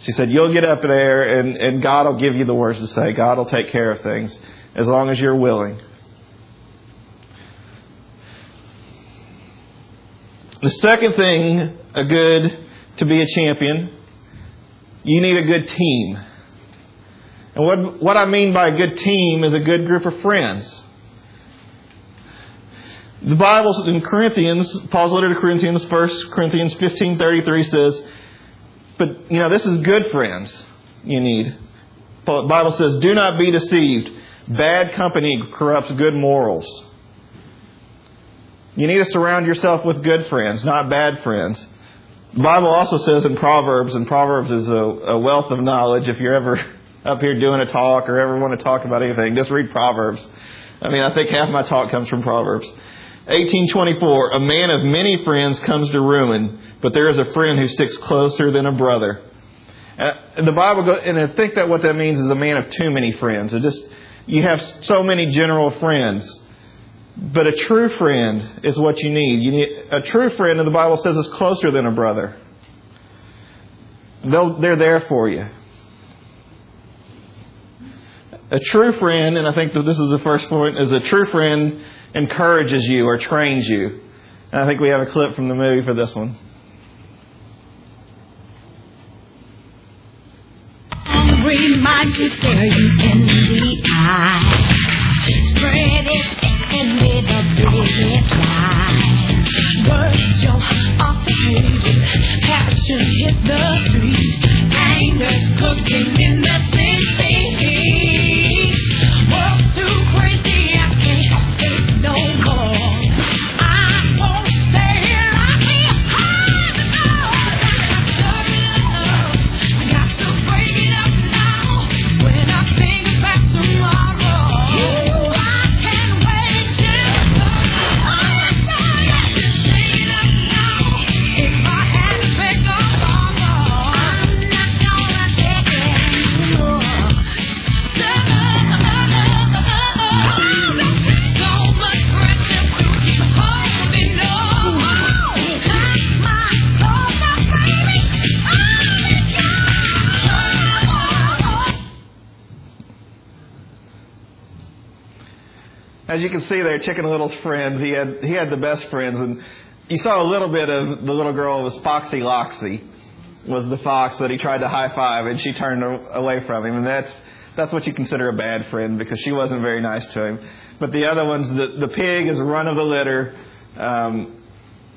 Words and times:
She 0.00 0.12
said, 0.12 0.30
You'll 0.30 0.52
get 0.52 0.64
up 0.64 0.82
there 0.82 1.38
and, 1.38 1.56
and 1.56 1.82
God 1.82 2.06
will 2.06 2.20
give 2.20 2.34
you 2.34 2.44
the 2.44 2.54
words 2.54 2.78
to 2.80 2.88
say. 2.88 3.12
God 3.12 3.38
will 3.38 3.46
take 3.46 3.70
care 3.70 3.90
of 3.92 4.02
things 4.02 4.38
as 4.74 4.86
long 4.88 5.10
as 5.10 5.18
you're 5.18 5.36
willing. 5.36 5.80
The 10.60 10.70
second 10.70 11.14
thing, 11.14 11.76
a 11.94 12.04
good 12.04 12.66
to 12.98 13.06
be 13.06 13.20
a 13.20 13.26
champion, 13.26 13.98
you 15.02 15.20
need 15.20 15.36
a 15.36 15.42
good 15.42 15.66
team. 15.66 16.18
And 17.54 17.66
what, 17.66 18.02
what 18.02 18.16
I 18.16 18.26
mean 18.26 18.52
by 18.52 18.68
a 18.68 18.76
good 18.76 18.96
team 18.98 19.44
is 19.44 19.52
a 19.52 19.58
good 19.58 19.86
group 19.86 20.06
of 20.06 20.20
friends. 20.20 20.81
The 23.24 23.36
Bible 23.36 23.84
in 23.86 24.00
Corinthians, 24.00 24.76
Paul's 24.90 25.12
letter 25.12 25.32
to 25.32 25.40
Corinthians, 25.40 25.86
1 25.86 26.30
Corinthians 26.32 26.74
15:33 26.74 27.62
says, 27.64 28.02
but 28.98 29.30
you 29.30 29.38
know, 29.38 29.48
this 29.48 29.64
is 29.64 29.78
good 29.78 30.10
friends 30.10 30.64
you 31.04 31.20
need. 31.20 31.54
The 32.24 32.46
Bible 32.48 32.72
says, 32.72 32.96
"Do 32.96 33.14
not 33.14 33.38
be 33.38 33.50
deceived. 33.50 34.10
Bad 34.48 34.92
company 34.92 35.42
corrupts 35.54 35.92
good 35.92 36.14
morals." 36.14 36.84
You 38.74 38.86
need 38.86 38.98
to 38.98 39.04
surround 39.04 39.46
yourself 39.46 39.84
with 39.84 40.02
good 40.02 40.26
friends, 40.26 40.64
not 40.64 40.88
bad 40.88 41.22
friends. 41.22 41.64
The 42.34 42.42
Bible 42.42 42.68
also 42.68 42.96
says 42.96 43.24
in 43.24 43.36
Proverbs, 43.36 43.94
and 43.94 44.06
Proverbs 44.06 44.50
is 44.50 44.68
a, 44.68 44.74
a 44.74 45.18
wealth 45.18 45.50
of 45.50 45.60
knowledge. 45.60 46.08
If 46.08 46.20
you're 46.20 46.34
ever 46.34 46.58
up 47.04 47.20
here 47.20 47.38
doing 47.38 47.60
a 47.60 47.66
talk 47.66 48.08
or 48.08 48.18
ever 48.18 48.38
want 48.38 48.58
to 48.58 48.64
talk 48.64 48.84
about 48.84 49.02
anything, 49.02 49.36
just 49.36 49.50
read 49.50 49.70
Proverbs. 49.70 50.26
I 50.80 50.88
mean, 50.88 51.02
I 51.02 51.14
think 51.14 51.28
half 51.28 51.50
my 51.50 51.62
talk 51.62 51.90
comes 51.90 52.08
from 52.08 52.22
Proverbs. 52.22 52.70
1824, 53.26 54.30
a 54.30 54.40
man 54.40 54.70
of 54.70 54.82
many 54.82 55.22
friends 55.24 55.60
comes 55.60 55.90
to 55.90 56.00
ruin, 56.00 56.58
but 56.80 56.92
there 56.92 57.08
is 57.08 57.18
a 57.18 57.24
friend 57.32 57.58
who 57.58 57.68
sticks 57.68 57.96
closer 57.98 58.50
than 58.50 58.66
a 58.66 58.72
brother. 58.72 59.22
Uh, 59.96 60.42
the 60.42 60.52
Bible, 60.52 60.84
go, 60.84 60.94
and 60.94 61.18
I 61.18 61.28
think 61.28 61.54
that 61.54 61.68
what 61.68 61.82
that 61.82 61.94
means 61.94 62.18
is 62.18 62.28
a 62.28 62.34
man 62.34 62.56
of 62.56 62.70
too 62.70 62.90
many 62.90 63.12
friends. 63.12 63.54
It 63.54 63.62
just, 63.62 63.86
you 64.26 64.42
have 64.42 64.60
so 64.82 65.02
many 65.02 65.30
general 65.30 65.70
friends. 65.78 66.40
But 67.16 67.46
a 67.46 67.52
true 67.52 67.90
friend 67.90 68.64
is 68.64 68.78
what 68.78 68.98
you 69.00 69.12
need. 69.12 69.42
You 69.42 69.52
need 69.52 69.68
a 69.90 70.00
true 70.00 70.30
friend, 70.30 70.58
and 70.58 70.66
the 70.66 70.72
Bible 70.72 70.96
says 70.96 71.16
is 71.16 71.28
closer 71.28 71.70
than 71.70 71.86
a 71.86 71.92
brother. 71.92 72.36
They'll, 74.24 74.60
they're 74.60 74.76
there 74.76 75.02
for 75.08 75.28
you. 75.28 75.46
A 78.50 78.58
true 78.58 78.92
friend, 78.92 79.36
and 79.36 79.46
I 79.46 79.54
think 79.54 79.74
that 79.74 79.82
this 79.82 79.98
is 79.98 80.10
the 80.10 80.20
first 80.20 80.48
point, 80.48 80.78
is 80.78 80.92
a 80.92 81.00
true 81.00 81.26
friend 81.26 81.84
encourages 82.14 82.84
you 82.86 83.06
or 83.06 83.18
trains 83.18 83.68
you. 83.68 84.00
And 84.52 84.62
I 84.62 84.66
think 84.66 84.80
we 84.80 84.88
have 84.88 85.00
a 85.00 85.06
clip 85.06 85.34
from 85.34 85.48
the 85.48 85.54
movie 85.54 85.84
for 85.84 85.94
this 85.94 86.14
one. 86.14 86.36
You. 91.44 92.52
Spread 95.48 96.06
it 96.06 96.26
and 96.72 97.00
with 97.00 97.30
a 97.30 97.42
big 97.56 98.24
lie. 98.38 99.12
Words 99.88 100.42
jump 100.42 100.64
off 101.00 101.24
the 101.24 101.32
pages. 101.44 102.00
Passion 102.42 103.00
hit 103.00 103.36
the 103.44 103.62
streets. 103.86 104.46
Anger's 104.74 105.60
cooking 105.60 106.20
in 106.20 106.40
the 106.40 106.56
city. 106.72 108.31
As 156.22 156.30
you 156.30 156.38
can 156.38 156.48
see 156.48 156.62
there, 156.62 156.78
Chicken 156.78 157.04
Little's 157.04 157.34
friends, 157.42 157.80
he 157.80 157.90
had 157.90 158.22
he 158.22 158.30
had 158.30 158.48
the 158.48 158.56
best 158.56 158.88
friends, 158.90 159.18
and 159.18 159.42
you 159.88 159.98
saw 159.98 160.22
a 160.22 160.28
little 160.28 160.50
bit 160.50 160.70
of 160.70 161.04
the 161.04 161.12
little 161.12 161.32
girl 161.32 161.64
was 161.64 161.76
Foxy 161.78 162.20
Loxy, 162.20 162.80
was 163.48 163.68
the 163.68 163.78
fox 163.78 164.18
that 164.18 164.30
he 164.30 164.36
tried 164.38 164.58
to 164.58 164.68
high 164.68 164.90
five, 164.94 165.26
and 165.26 165.40
she 165.40 165.52
turned 165.52 165.82
away 165.82 166.46
from 166.46 166.64
him, 166.64 166.76
and 166.76 166.86
that's 166.86 167.10
that's 167.56 167.72
what 167.72 167.88
you 167.88 167.92
consider 167.92 168.28
a 168.28 168.34
bad 168.34 168.68
friend 168.68 169.00
because 169.00 169.18
she 169.18 169.32
wasn't 169.32 169.62
very 169.62 169.80
nice 169.80 170.06
to 170.12 170.24
him. 170.24 170.48
But 170.78 170.92
the 170.92 171.06
other 171.06 171.24
ones, 171.24 171.48
the 171.48 171.78
the 171.80 171.88
pig 171.88 172.28
is 172.28 172.38
Runt 172.38 172.68
of 172.68 172.76
the 172.76 172.84
Litter. 172.84 173.36
Um, 173.76 174.44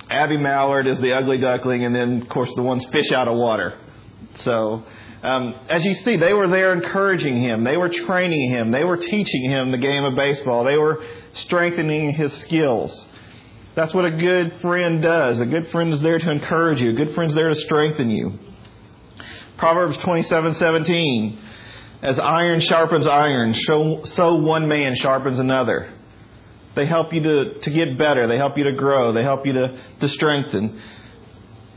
Abby 0.07 0.37
Mallard 0.37 0.85
is 0.85 0.99
the 0.99 1.13
ugly 1.13 1.39
duckling, 1.39 1.85
and 1.85 1.95
then 1.95 2.21
of 2.21 2.29
course 2.29 2.53
the 2.53 2.61
ones 2.61 2.85
fish 2.91 3.11
out 3.11 3.27
of 3.27 3.35
water. 3.35 3.79
So, 4.35 4.83
um, 5.25 5.55
as 5.69 5.83
you 5.83 5.93
see, 5.95 6.17
they 6.17 6.33
were 6.33 6.47
there 6.47 6.73
encouraging 6.73 7.41
him. 7.41 7.63
They 7.63 7.77
were 7.77 7.89
training 7.89 8.49
him. 8.49 8.71
They 8.71 8.83
were 8.83 8.97
teaching 8.97 9.49
him 9.49 9.71
the 9.71 9.77
game 9.77 10.03
of 10.03 10.15
baseball. 10.15 10.63
They 10.63 10.77
were 10.77 11.03
strengthening 11.33 12.11
his 12.11 12.31
skills. 12.33 13.05
That's 13.75 13.93
what 13.93 14.05
a 14.05 14.11
good 14.11 14.61
friend 14.61 15.01
does. 15.01 15.39
A 15.41 15.45
good 15.45 15.67
friend 15.69 15.91
is 15.91 15.99
there 15.99 16.17
to 16.17 16.31
encourage 16.31 16.79
you. 16.79 16.91
A 16.91 16.93
good 16.93 17.13
friend 17.13 17.29
is 17.29 17.35
there 17.35 17.49
to 17.49 17.55
strengthen 17.55 18.09
you. 18.09 18.39
Proverbs 19.57 19.97
twenty-seven 19.97 20.53
seventeen, 20.53 21.39
As 22.01 22.19
iron 22.19 22.59
sharpens 22.59 23.07
iron, 23.07 23.53
so, 23.53 24.03
so 24.03 24.35
one 24.35 24.67
man 24.67 24.95
sharpens 24.95 25.39
another. 25.39 25.91
They 26.75 26.85
help 26.85 27.13
you 27.13 27.23
to, 27.23 27.59
to 27.61 27.69
get 27.71 27.97
better. 27.97 28.27
They 28.27 28.37
help 28.37 28.57
you 28.57 28.65
to 28.65 28.73
grow. 28.73 29.13
They 29.13 29.23
help 29.23 29.45
you 29.45 29.53
to, 29.53 29.81
to 30.01 30.09
strengthen. 30.09 30.81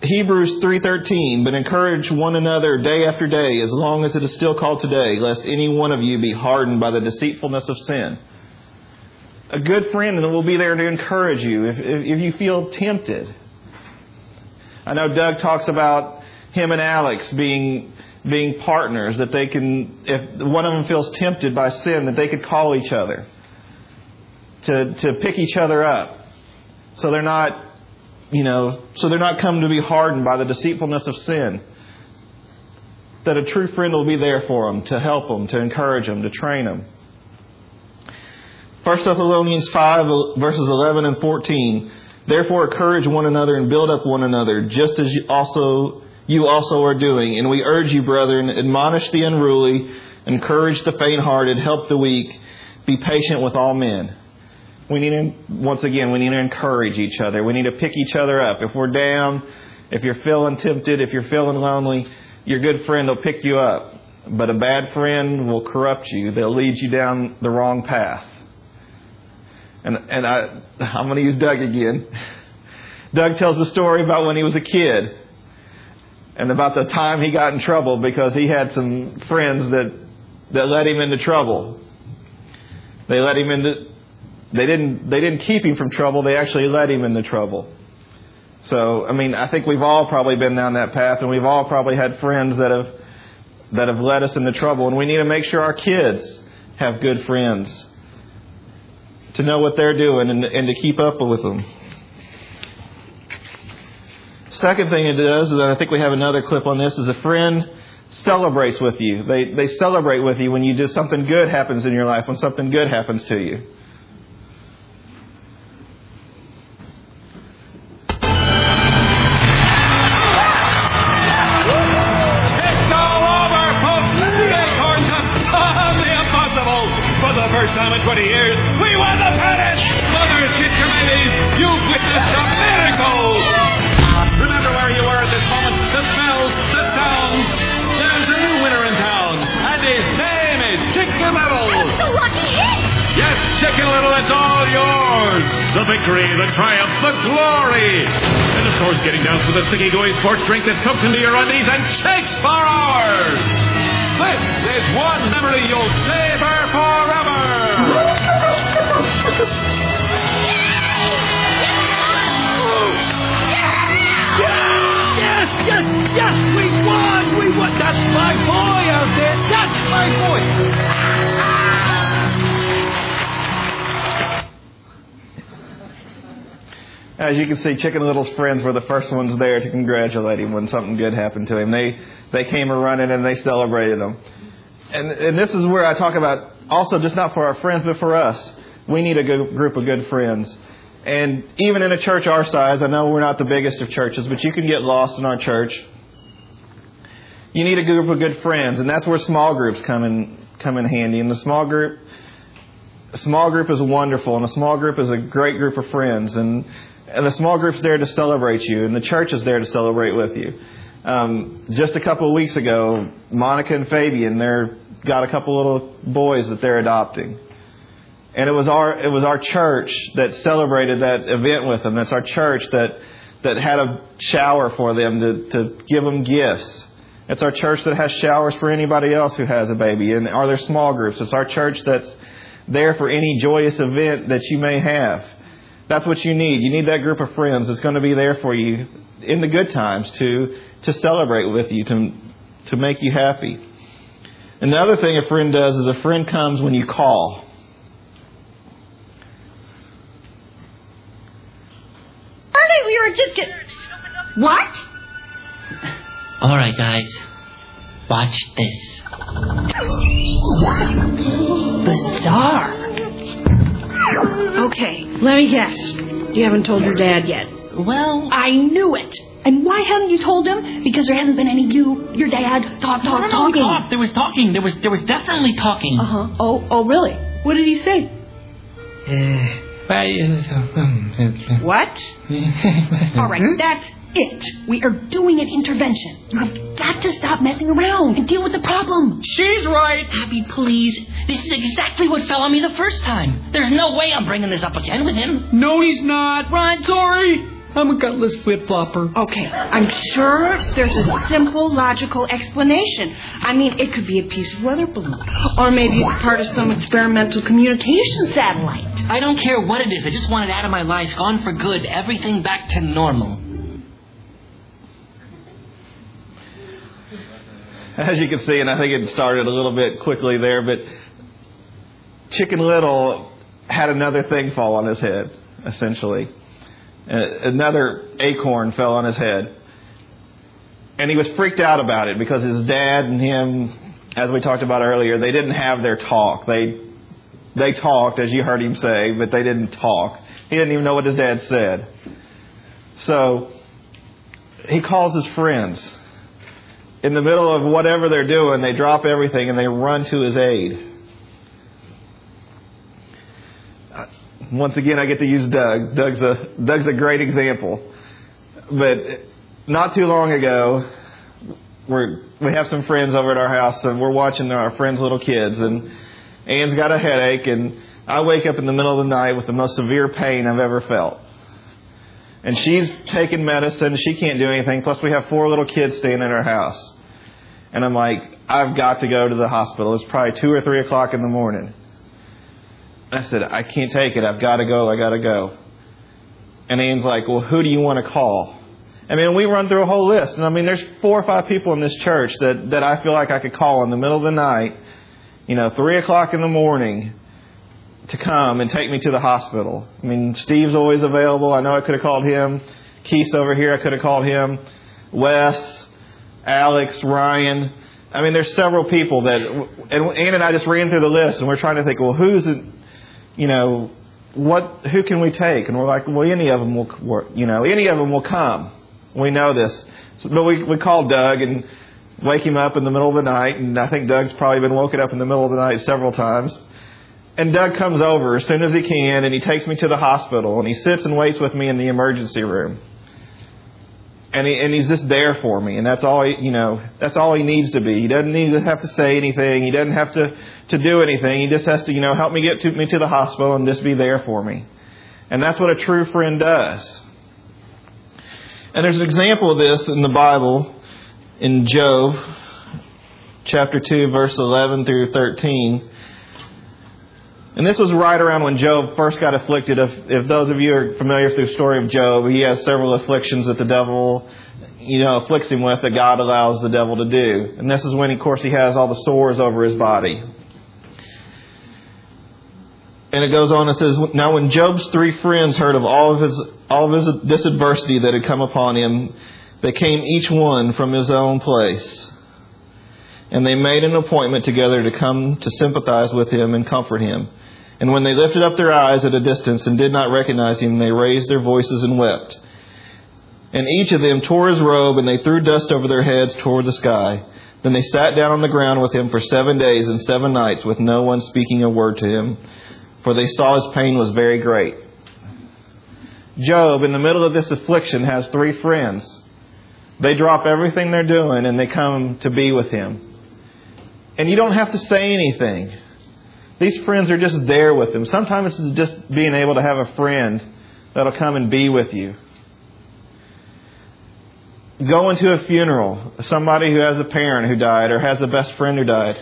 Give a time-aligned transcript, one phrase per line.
[0.02, 4.54] Hebrews 3:13 but encourage one another day after day as long as it is still
[4.54, 8.18] called today lest any one of you be hardened by the deceitfulness of sin.
[9.50, 13.34] A good friend will be there to encourage you if, if, if you feel tempted.
[14.87, 17.92] I know Doug talks about him and Alex being
[18.28, 22.28] being partners that they can if one of them feels tempted by sin that they
[22.28, 23.26] could call each other
[24.62, 26.26] to to pick each other up
[26.94, 27.67] so they're not
[28.31, 31.62] you know, so they're not come to be hardened by the deceitfulness of sin.
[33.25, 36.23] That a true friend will be there for them, to help them, to encourage them,
[36.23, 36.85] to train them.
[38.85, 41.93] 1 Thessalonians 5, verses 11 and 14.
[42.27, 46.83] Therefore, encourage one another and build up one another, just as you also, you also
[46.83, 47.38] are doing.
[47.38, 49.91] And we urge you, brethren, admonish the unruly,
[50.27, 52.38] encourage the faint hearted, help the weak,
[52.87, 54.14] be patient with all men.
[54.90, 57.44] We need to, once again, we need to encourage each other.
[57.44, 58.62] We need to pick each other up.
[58.62, 59.42] If we're down,
[59.90, 62.07] if you're feeling tempted, if you're feeling lonely,
[62.44, 63.94] your good friend will pick you up.
[64.27, 66.33] But a bad friend will corrupt you.
[66.33, 68.27] They'll lead you down the wrong path.
[69.85, 72.07] And, and I, I'm going to use Doug again.
[73.14, 75.16] Doug tells the story about when he was a kid
[76.37, 80.07] and about the time he got in trouble because he had some friends that,
[80.53, 81.81] that led him into trouble.
[83.09, 83.74] They let him into,
[84.52, 86.22] they didn't they didn't keep him from trouble.
[86.22, 87.70] They actually led him into trouble.
[88.64, 91.66] So i mean i think we've all probably been down that path and we've all
[91.66, 92.88] probably had friends that have
[93.72, 96.42] that have led us into trouble and we need to make sure our kids
[96.76, 97.87] have good friends
[99.34, 101.64] to know what they're doing and, and to keep up with them.
[104.50, 107.14] Second thing it does is i think we have another clip on this is a
[107.14, 107.64] friend
[108.11, 109.22] celebrates with you.
[109.22, 112.38] They they celebrate with you when you do something good happens in your life when
[112.38, 113.66] something good happens to you
[177.48, 180.96] can see, Chicken Little's friends were the first ones there to congratulate him when something
[180.96, 181.70] good happened to him.
[181.70, 181.98] They
[182.32, 184.16] they came a running and they celebrated him.
[184.92, 187.98] And and this is where I talk about also just not for our friends but
[187.98, 188.54] for us.
[188.87, 190.56] We need a good group of good friends.
[191.04, 194.26] And even in a church our size, I know we're not the biggest of churches,
[194.28, 195.78] but you can get lost in our church.
[197.52, 200.76] You need a group of good friends, and that's where small groups come in come
[200.76, 201.20] in handy.
[201.20, 202.00] And the small group
[203.12, 206.37] a small group is wonderful, and a small group is a great group of friends,
[206.37, 206.64] and
[207.11, 210.12] and the small group's there to celebrate you, and the church is there to celebrate
[210.12, 210.59] with you.
[211.05, 215.97] Um, just a couple of weeks ago, Monica and Fabian, they're got a couple little
[216.07, 217.38] boys that they're adopting,
[218.35, 221.97] and it was our it was our church that celebrated that event with them.
[221.99, 222.99] It's our church that
[223.42, 226.87] that had a shower for them to to give them gifts.
[227.29, 230.47] It's our church that has showers for anybody else who has a baby, and are
[230.47, 231.21] there small groups?
[231.21, 232.11] It's our church that's
[232.66, 235.25] there for any joyous event that you may have.
[235.88, 236.61] That's what you need.
[236.61, 238.87] You need that group of friends that's going to be there for you
[239.22, 242.12] in the good times to to celebrate with you, to
[242.66, 243.59] to make you happy.
[244.61, 247.44] And the other thing a friend does is a friend comes when you call.
[252.53, 253.51] Arnie, we were just get.
[254.37, 254.81] What?
[256.40, 257.18] All right, guys.
[258.11, 259.03] Watch this.
[261.85, 262.88] Bizarre.
[264.16, 265.77] Okay, let me guess.
[265.92, 267.47] You haven't told your dad yet.
[267.77, 269.14] Well, I knew it.
[269.44, 270.83] And why haven't you told him?
[270.83, 273.62] Because there hasn't been any you, your dad, talk, no, talk, no, no, talking.
[273.62, 273.88] talk.
[273.90, 274.53] There was talking.
[274.53, 275.99] There was there was definitely talking.
[275.99, 276.37] Uh huh.
[276.40, 277.14] Oh, oh, really?
[277.44, 278.11] What did he say?
[279.07, 279.61] Eh.
[281.62, 282.14] What?
[283.16, 284.68] All right, that's it.
[284.68, 286.26] We are doing an intervention.
[286.31, 289.22] You have got to stop messing around and deal with the problem.
[289.22, 290.07] She's right.
[290.11, 290.98] Abby, please.
[291.26, 293.50] This is exactly what fell on me the first time.
[293.52, 295.50] There's no way I'm bringing this up again with him.
[295.52, 296.50] No, he's not.
[296.50, 297.59] Ron, Sorry.
[297.74, 299.12] I'm a gutless flip flopper.
[299.14, 303.14] Okay, I'm sure there's a simple, logical explanation.
[303.40, 305.14] I mean, it could be a piece of weather balloon,
[305.59, 308.87] or maybe it's part of some experimental communication satellite.
[309.11, 310.07] I don't care what it is.
[310.07, 313.47] I just want it out of my life, gone for good, everything back to normal.
[317.98, 320.78] As you can see, and I think it started a little bit quickly there, but
[322.30, 323.32] Chicken Little
[323.66, 326.28] had another thing fall on his head, essentially.
[327.11, 329.56] Uh, another acorn fell on his head.
[330.98, 334.62] And he was freaked out about it because his dad and him, as we talked
[334.62, 336.46] about earlier, they didn't have their talk.
[336.46, 336.80] They
[337.56, 340.20] they talked, as you heard him say, but they didn't talk.
[340.50, 341.88] He didn't even know what his dad said.
[342.98, 343.54] So
[344.68, 345.96] he calls his friends.
[347.02, 350.37] In the middle of whatever they're doing, they drop everything and they run to his
[350.37, 350.92] aid.
[353.94, 354.06] Uh,
[354.50, 355.94] Once again, I get to use Doug.
[355.94, 357.80] Doug's a Doug's a great example.
[358.70, 358.98] But
[359.68, 360.90] not too long ago,
[361.88, 365.20] we're we have some friends over at our house, and we're watching our friends' little
[365.20, 365.92] kids, and
[366.46, 369.46] Anne's got a headache, and I wake up in the middle of the night with
[369.46, 371.20] the most severe pain I've ever felt.
[372.44, 376.22] And she's taking medicine, she can't do anything, plus we have four little kids staying
[376.22, 376.94] in our house.
[377.72, 379.94] And I'm like, I've got to go to the hospital.
[379.94, 381.74] It's probably two or three o'clock in the morning.
[383.11, 384.24] I said, I can't take it.
[384.24, 384.88] I've got to go.
[384.88, 385.57] I got to go.
[386.68, 388.55] And Anne's like, well, who do you want to call?
[389.09, 390.35] I mean, we run through a whole list.
[390.35, 393.12] And I mean, there's four or five people in this church that, that I feel
[393.12, 394.77] like I could call in the middle of the night,
[395.46, 397.18] you know, three o'clock in the morning
[398.09, 399.87] to come and take me to the hospital.
[400.03, 401.53] I mean, Steve's always available.
[401.53, 402.61] I know I could have called him.
[403.05, 403.75] Keith's over here.
[403.75, 404.59] I could have called him.
[405.12, 405.87] Wes,
[406.44, 407.73] Alex, Ryan.
[408.12, 411.38] I mean, there's several people that, and Ann and I just ran through the list
[411.40, 412.47] and we're trying to think, well, who's,
[413.37, 413.90] you know,
[414.35, 415.68] what, who can we take?
[415.68, 418.23] And we're like, well, any of them will, work, you know, any of them will
[418.23, 418.73] come.
[419.14, 419.85] We know this.
[420.18, 421.64] So, but we, we called Doug and
[422.23, 423.57] wake him up in the middle of the night.
[423.57, 426.12] And I think Doug's probably been woken up in the middle of the night several
[426.12, 426.57] times.
[427.38, 429.96] And Doug comes over as soon as he can and he takes me to the
[429.96, 432.81] hospital and he sits and waits with me in the emergency room.
[434.33, 436.83] And he, and he's just there for me, and that's all he, you know.
[437.01, 438.03] That's all he needs to be.
[438.03, 439.62] He doesn't need to have to say anything.
[439.62, 440.37] He doesn't have to
[440.68, 441.40] to do anything.
[441.40, 443.66] He just has to, you know, help me get to me to the hospital and
[443.66, 444.66] just be there for me.
[445.31, 447.01] And that's what a true friend does.
[448.74, 450.74] And there's an example of this in the Bible
[451.40, 452.16] in Job
[453.44, 455.90] chapter 2 verse 11 through 13.
[457.59, 459.81] And this was right around when Job first got afflicted.
[459.81, 462.94] If, if those of you are familiar with the story of Job, he has several
[462.94, 464.31] afflictions that the devil,
[464.79, 467.59] you know, afflicts him with that God allows the devil to do.
[467.59, 470.23] And this is when, of course, he has all the sores over his body.
[473.11, 476.21] And it goes on and says, Now when Job's three friends heard of all of
[476.21, 476.40] his
[476.71, 479.12] all of his this adversity that had come upon him,
[479.62, 482.12] they came each one from his own place.
[483.33, 487.31] And they made an appointment together to come to sympathize with him and comfort him.
[487.81, 490.79] And when they lifted up their eyes at a distance and did not recognize him,
[490.79, 492.38] they raised their voices and wept.
[493.53, 496.64] And each of them tore his robe, and they threw dust over their heads toward
[496.64, 497.25] the sky.
[497.62, 500.64] Then they sat down on the ground with him for seven days and seven nights,
[500.64, 502.37] with no one speaking a word to him,
[503.05, 504.75] for they saw his pain was very great.
[506.38, 509.23] Job, in the middle of this affliction, has three friends.
[510.01, 513.17] They drop everything they're doing and they come to be with him.
[514.17, 515.73] And you don't have to say anything.
[516.59, 518.05] These friends are just there with them.
[518.05, 520.44] Sometimes it's just being able to have a friend
[520.94, 522.14] that'll come and be with you.
[524.79, 528.55] Going to a funeral, somebody who has a parent who died or has a best
[528.55, 529.16] friend who died.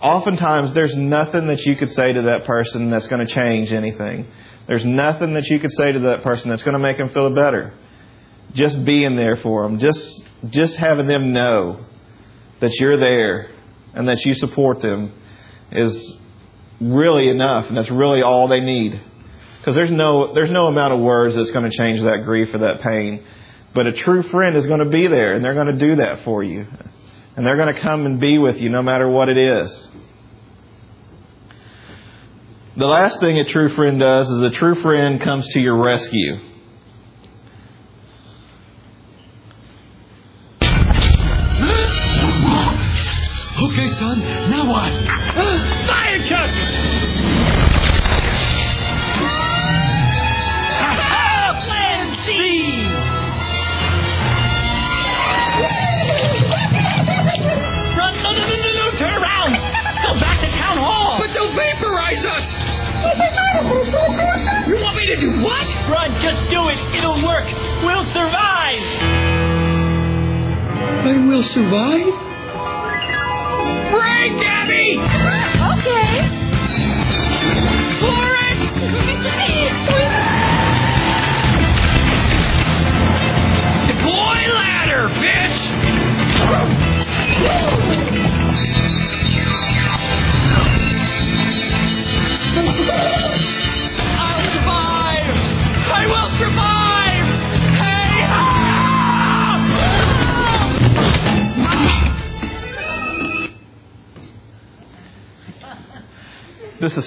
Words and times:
Oftentimes, 0.00 0.74
there's 0.74 0.96
nothing 0.96 1.46
that 1.48 1.64
you 1.64 1.76
could 1.76 1.90
say 1.90 2.12
to 2.12 2.22
that 2.22 2.46
person 2.46 2.90
that's 2.90 3.06
going 3.06 3.24
to 3.24 3.32
change 3.32 3.72
anything. 3.72 4.26
There's 4.66 4.84
nothing 4.84 5.34
that 5.34 5.46
you 5.48 5.60
could 5.60 5.72
say 5.72 5.92
to 5.92 5.98
that 6.10 6.22
person 6.22 6.50
that's 6.50 6.62
going 6.62 6.74
to 6.74 6.80
make 6.80 6.98
them 6.98 7.10
feel 7.10 7.30
better. 7.34 7.74
Just 8.54 8.84
being 8.84 9.16
there 9.16 9.36
for 9.36 9.62
them, 9.62 9.78
just 9.78 10.22
just 10.50 10.76
having 10.76 11.06
them 11.06 11.32
know 11.32 11.84
that 12.60 12.72
you're 12.80 12.98
there 12.98 13.50
and 13.94 14.08
that 14.08 14.24
you 14.24 14.34
support 14.34 14.80
them 14.82 15.12
is 15.70 16.16
really 16.82 17.28
enough, 17.28 17.66
and 17.68 17.76
that's 17.76 17.90
really 17.90 18.22
all 18.22 18.48
they 18.48 18.60
need. 18.60 19.00
Because 19.58 19.74
there's 19.76 19.90
no 19.90 20.34
there's 20.34 20.50
no 20.50 20.66
amount 20.66 20.92
of 20.92 21.00
words 21.00 21.36
that's 21.36 21.50
going 21.50 21.70
to 21.70 21.76
change 21.76 22.00
that 22.00 22.22
grief 22.24 22.48
or 22.52 22.58
that 22.58 22.80
pain. 22.82 23.24
But 23.74 23.86
a 23.86 23.92
true 23.92 24.22
friend 24.24 24.56
is 24.56 24.66
going 24.66 24.80
to 24.80 24.90
be 24.90 25.06
there, 25.06 25.34
and 25.34 25.44
they're 25.44 25.54
going 25.54 25.78
to 25.78 25.78
do 25.78 25.96
that 25.96 26.24
for 26.24 26.42
you. 26.42 26.66
And 27.36 27.46
they're 27.46 27.56
going 27.56 27.74
to 27.74 27.80
come 27.80 28.04
and 28.04 28.20
be 28.20 28.38
with 28.38 28.56
you 28.56 28.68
no 28.68 28.82
matter 28.82 29.08
what 29.08 29.28
it 29.28 29.38
is. 29.38 29.88
The 32.76 32.86
last 32.86 33.20
thing 33.20 33.38
a 33.38 33.44
true 33.44 33.74
friend 33.74 34.00
does 34.00 34.28
is 34.28 34.42
a 34.42 34.50
true 34.50 34.80
friend 34.82 35.20
comes 35.20 35.46
to 35.48 35.60
your 35.60 35.82
rescue. 35.82 36.51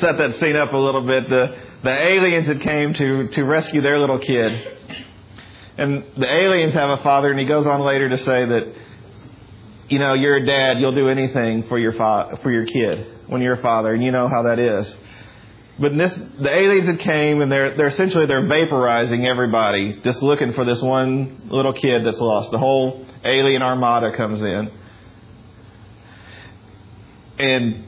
Set 0.06 0.18
that 0.20 0.36
scene 0.40 0.56
up 0.56 0.72
a 0.72 0.78
little 0.78 1.02
bit, 1.02 1.28
the, 1.30 1.58
the 1.84 1.90
aliens 1.90 2.46
that 2.48 2.62
came 2.62 2.94
to, 2.94 3.28
to 3.30 3.44
rescue 3.44 3.82
their 3.82 3.98
little 3.98 4.20
kid. 4.20 4.78
And 5.78 6.04
the 6.16 6.28
aliens 6.28 6.74
have 6.76 6.92
a 6.92 7.02
father, 7.02 7.32
and 7.32 7.40
he 7.40 7.46
goes 7.46 7.66
on 7.66 7.82
later 7.82 8.08
to 8.10 8.18
say 8.20 8.26
that, 8.26 8.74
you 9.90 9.98
know, 9.98 10.14
you're 10.14 10.38
a 10.38 10.46
dad, 10.46 10.78
you'll 10.80 10.94
do 10.94 11.10
anything 11.10 11.68
for 11.68 11.80
your, 11.80 11.94
fa- 11.94 12.40
for 12.44 12.52
your 12.52 12.66
kid 12.66 13.08
when 13.28 13.42
you're 13.42 13.56
a 13.56 13.62
father, 13.62 13.94
and 13.94 14.04
you 14.04 14.12
know 14.12 14.28
how 14.28 14.44
that 14.44 14.60
is. 14.60 14.96
But 15.80 15.98
this, 15.98 16.14
the 16.16 16.56
aliens 16.56 16.86
that 16.88 17.00
came, 17.00 17.42
and 17.42 17.52
they're, 17.52 17.76
they're 17.76 17.88
essentially 17.88 18.28
they're 18.28 18.48
vaporizing 18.48 19.26
everybody, 19.26 20.00
just 20.04 20.22
looking 20.22 20.54
for 20.54 20.66
this 20.66 20.82
one 20.82 21.48
little 21.50 21.74
kid 21.74 22.06
that's 22.06 22.20
lost. 22.20 22.52
The 22.52 22.60
whole 22.60 23.06
alien 23.24 23.64
armada 23.64 24.16
comes 24.16 24.40
in. 24.40 24.72
And 27.40 27.86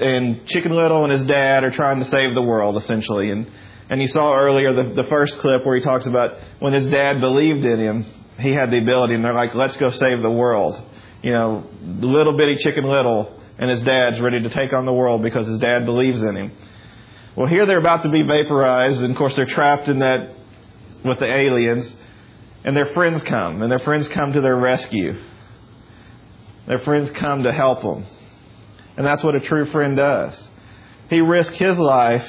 and 0.00 0.46
Chicken 0.46 0.72
Little 0.72 1.04
and 1.04 1.12
his 1.12 1.24
dad 1.24 1.64
are 1.64 1.70
trying 1.70 2.00
to 2.00 2.04
save 2.06 2.34
the 2.34 2.42
world 2.42 2.76
essentially. 2.76 3.30
And 3.30 3.50
and 3.88 4.00
you 4.00 4.08
saw 4.08 4.34
earlier 4.34 4.72
the 4.72 4.94
the 4.94 5.08
first 5.08 5.38
clip 5.38 5.64
where 5.64 5.76
he 5.76 5.82
talks 5.82 6.06
about 6.06 6.38
when 6.58 6.72
his 6.72 6.86
dad 6.86 7.20
believed 7.20 7.64
in 7.64 7.78
him, 7.78 8.06
he 8.38 8.52
had 8.52 8.70
the 8.70 8.78
ability, 8.78 9.14
and 9.14 9.24
they're 9.24 9.34
like, 9.34 9.54
"Let's 9.54 9.76
go 9.76 9.88
save 9.88 10.22
the 10.22 10.30
world." 10.30 10.80
You 11.22 11.32
know, 11.32 11.64
little 11.82 12.36
bitty 12.36 12.56
Chicken 12.56 12.84
Little 12.84 13.40
and 13.58 13.70
his 13.70 13.82
dad's 13.82 14.20
ready 14.20 14.42
to 14.42 14.50
take 14.50 14.72
on 14.72 14.84
the 14.84 14.92
world 14.92 15.22
because 15.22 15.46
his 15.46 15.58
dad 15.58 15.84
believes 15.84 16.20
in 16.20 16.36
him. 16.36 16.52
Well, 17.36 17.46
here 17.46 17.66
they're 17.66 17.78
about 17.78 18.02
to 18.02 18.08
be 18.08 18.22
vaporized, 18.22 19.00
and 19.00 19.10
of 19.10 19.16
course 19.16 19.34
they're 19.36 19.46
trapped 19.46 19.88
in 19.88 20.00
that 20.00 20.30
with 21.04 21.18
the 21.18 21.32
aliens, 21.32 21.92
and 22.64 22.76
their 22.76 22.86
friends 22.86 23.22
come, 23.22 23.62
and 23.62 23.70
their 23.70 23.78
friends 23.78 24.08
come 24.08 24.32
to 24.32 24.40
their 24.40 24.56
rescue. 24.56 25.14
Their 26.66 26.78
friends 26.78 27.10
come 27.10 27.42
to 27.42 27.52
help 27.52 27.82
them. 27.82 28.06
And 28.96 29.06
that's 29.06 29.22
what 29.22 29.34
a 29.34 29.40
true 29.40 29.66
friend 29.66 29.96
does. 29.96 30.48
He 31.10 31.20
risked 31.20 31.56
his 31.56 31.78
life 31.78 32.28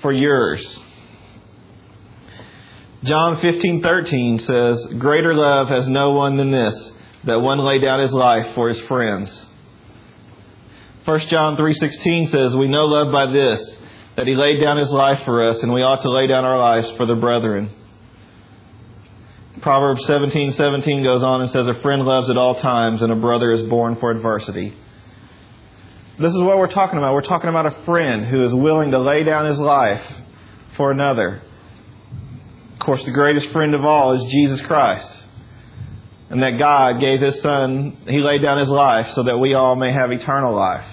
for 0.00 0.12
yours. 0.12 0.80
John 3.02 3.36
15:13 3.36 4.38
says, 4.38 4.86
"Greater 4.98 5.34
love 5.34 5.68
has 5.68 5.88
no 5.88 6.12
one 6.12 6.36
than 6.36 6.50
this, 6.50 6.92
that 7.24 7.40
one 7.40 7.58
lay 7.58 7.78
down 7.78 8.00
his 8.00 8.12
life 8.12 8.54
for 8.54 8.68
his 8.68 8.80
friends." 8.80 9.46
1 11.04 11.28
John 11.28 11.56
3:16 11.56 12.26
says, 12.26 12.56
"We 12.56 12.68
know 12.68 12.86
love 12.86 13.12
by 13.12 13.26
this, 13.26 13.78
that 14.16 14.26
he 14.26 14.34
laid 14.34 14.60
down 14.60 14.76
his 14.76 14.90
life 14.90 15.20
for 15.24 15.46
us, 15.46 15.62
and 15.62 15.72
we 15.72 15.82
ought 15.82 16.02
to 16.02 16.10
lay 16.10 16.26
down 16.26 16.44
our 16.44 16.58
lives 16.58 16.90
for 16.92 17.06
the 17.06 17.14
brethren." 17.14 17.68
Proverbs 19.60 20.04
17:17 20.06 21.04
goes 21.04 21.22
on 21.22 21.40
and 21.40 21.50
says, 21.50 21.68
"A 21.68 21.74
friend 21.74 22.02
loves 22.04 22.28
at 22.28 22.36
all 22.36 22.54
times, 22.54 23.02
and 23.02 23.12
a 23.12 23.16
brother 23.16 23.52
is 23.52 23.62
born 23.62 23.96
for 23.96 24.10
adversity." 24.10 24.72
This 26.18 26.32
is 26.32 26.40
what 26.40 26.56
we're 26.56 26.68
talking 26.68 26.98
about. 26.98 27.12
We're 27.12 27.20
talking 27.20 27.50
about 27.50 27.66
a 27.66 27.84
friend 27.84 28.24
who 28.24 28.42
is 28.42 28.54
willing 28.54 28.92
to 28.92 28.98
lay 28.98 29.22
down 29.22 29.44
his 29.44 29.58
life 29.58 30.02
for 30.76 30.90
another. 30.90 31.42
Of 32.72 32.78
course, 32.78 33.04
the 33.04 33.10
greatest 33.10 33.50
friend 33.50 33.74
of 33.74 33.84
all 33.84 34.14
is 34.14 34.32
Jesus 34.32 34.60
Christ. 34.62 35.10
And 36.30 36.42
that 36.42 36.58
God 36.58 37.00
gave 37.00 37.20
his 37.20 37.40
son, 37.42 37.98
he 38.08 38.20
laid 38.20 38.40
down 38.40 38.58
his 38.58 38.70
life 38.70 39.10
so 39.10 39.24
that 39.24 39.36
we 39.36 39.54
all 39.54 39.76
may 39.76 39.92
have 39.92 40.10
eternal 40.10 40.54
life. 40.54 40.86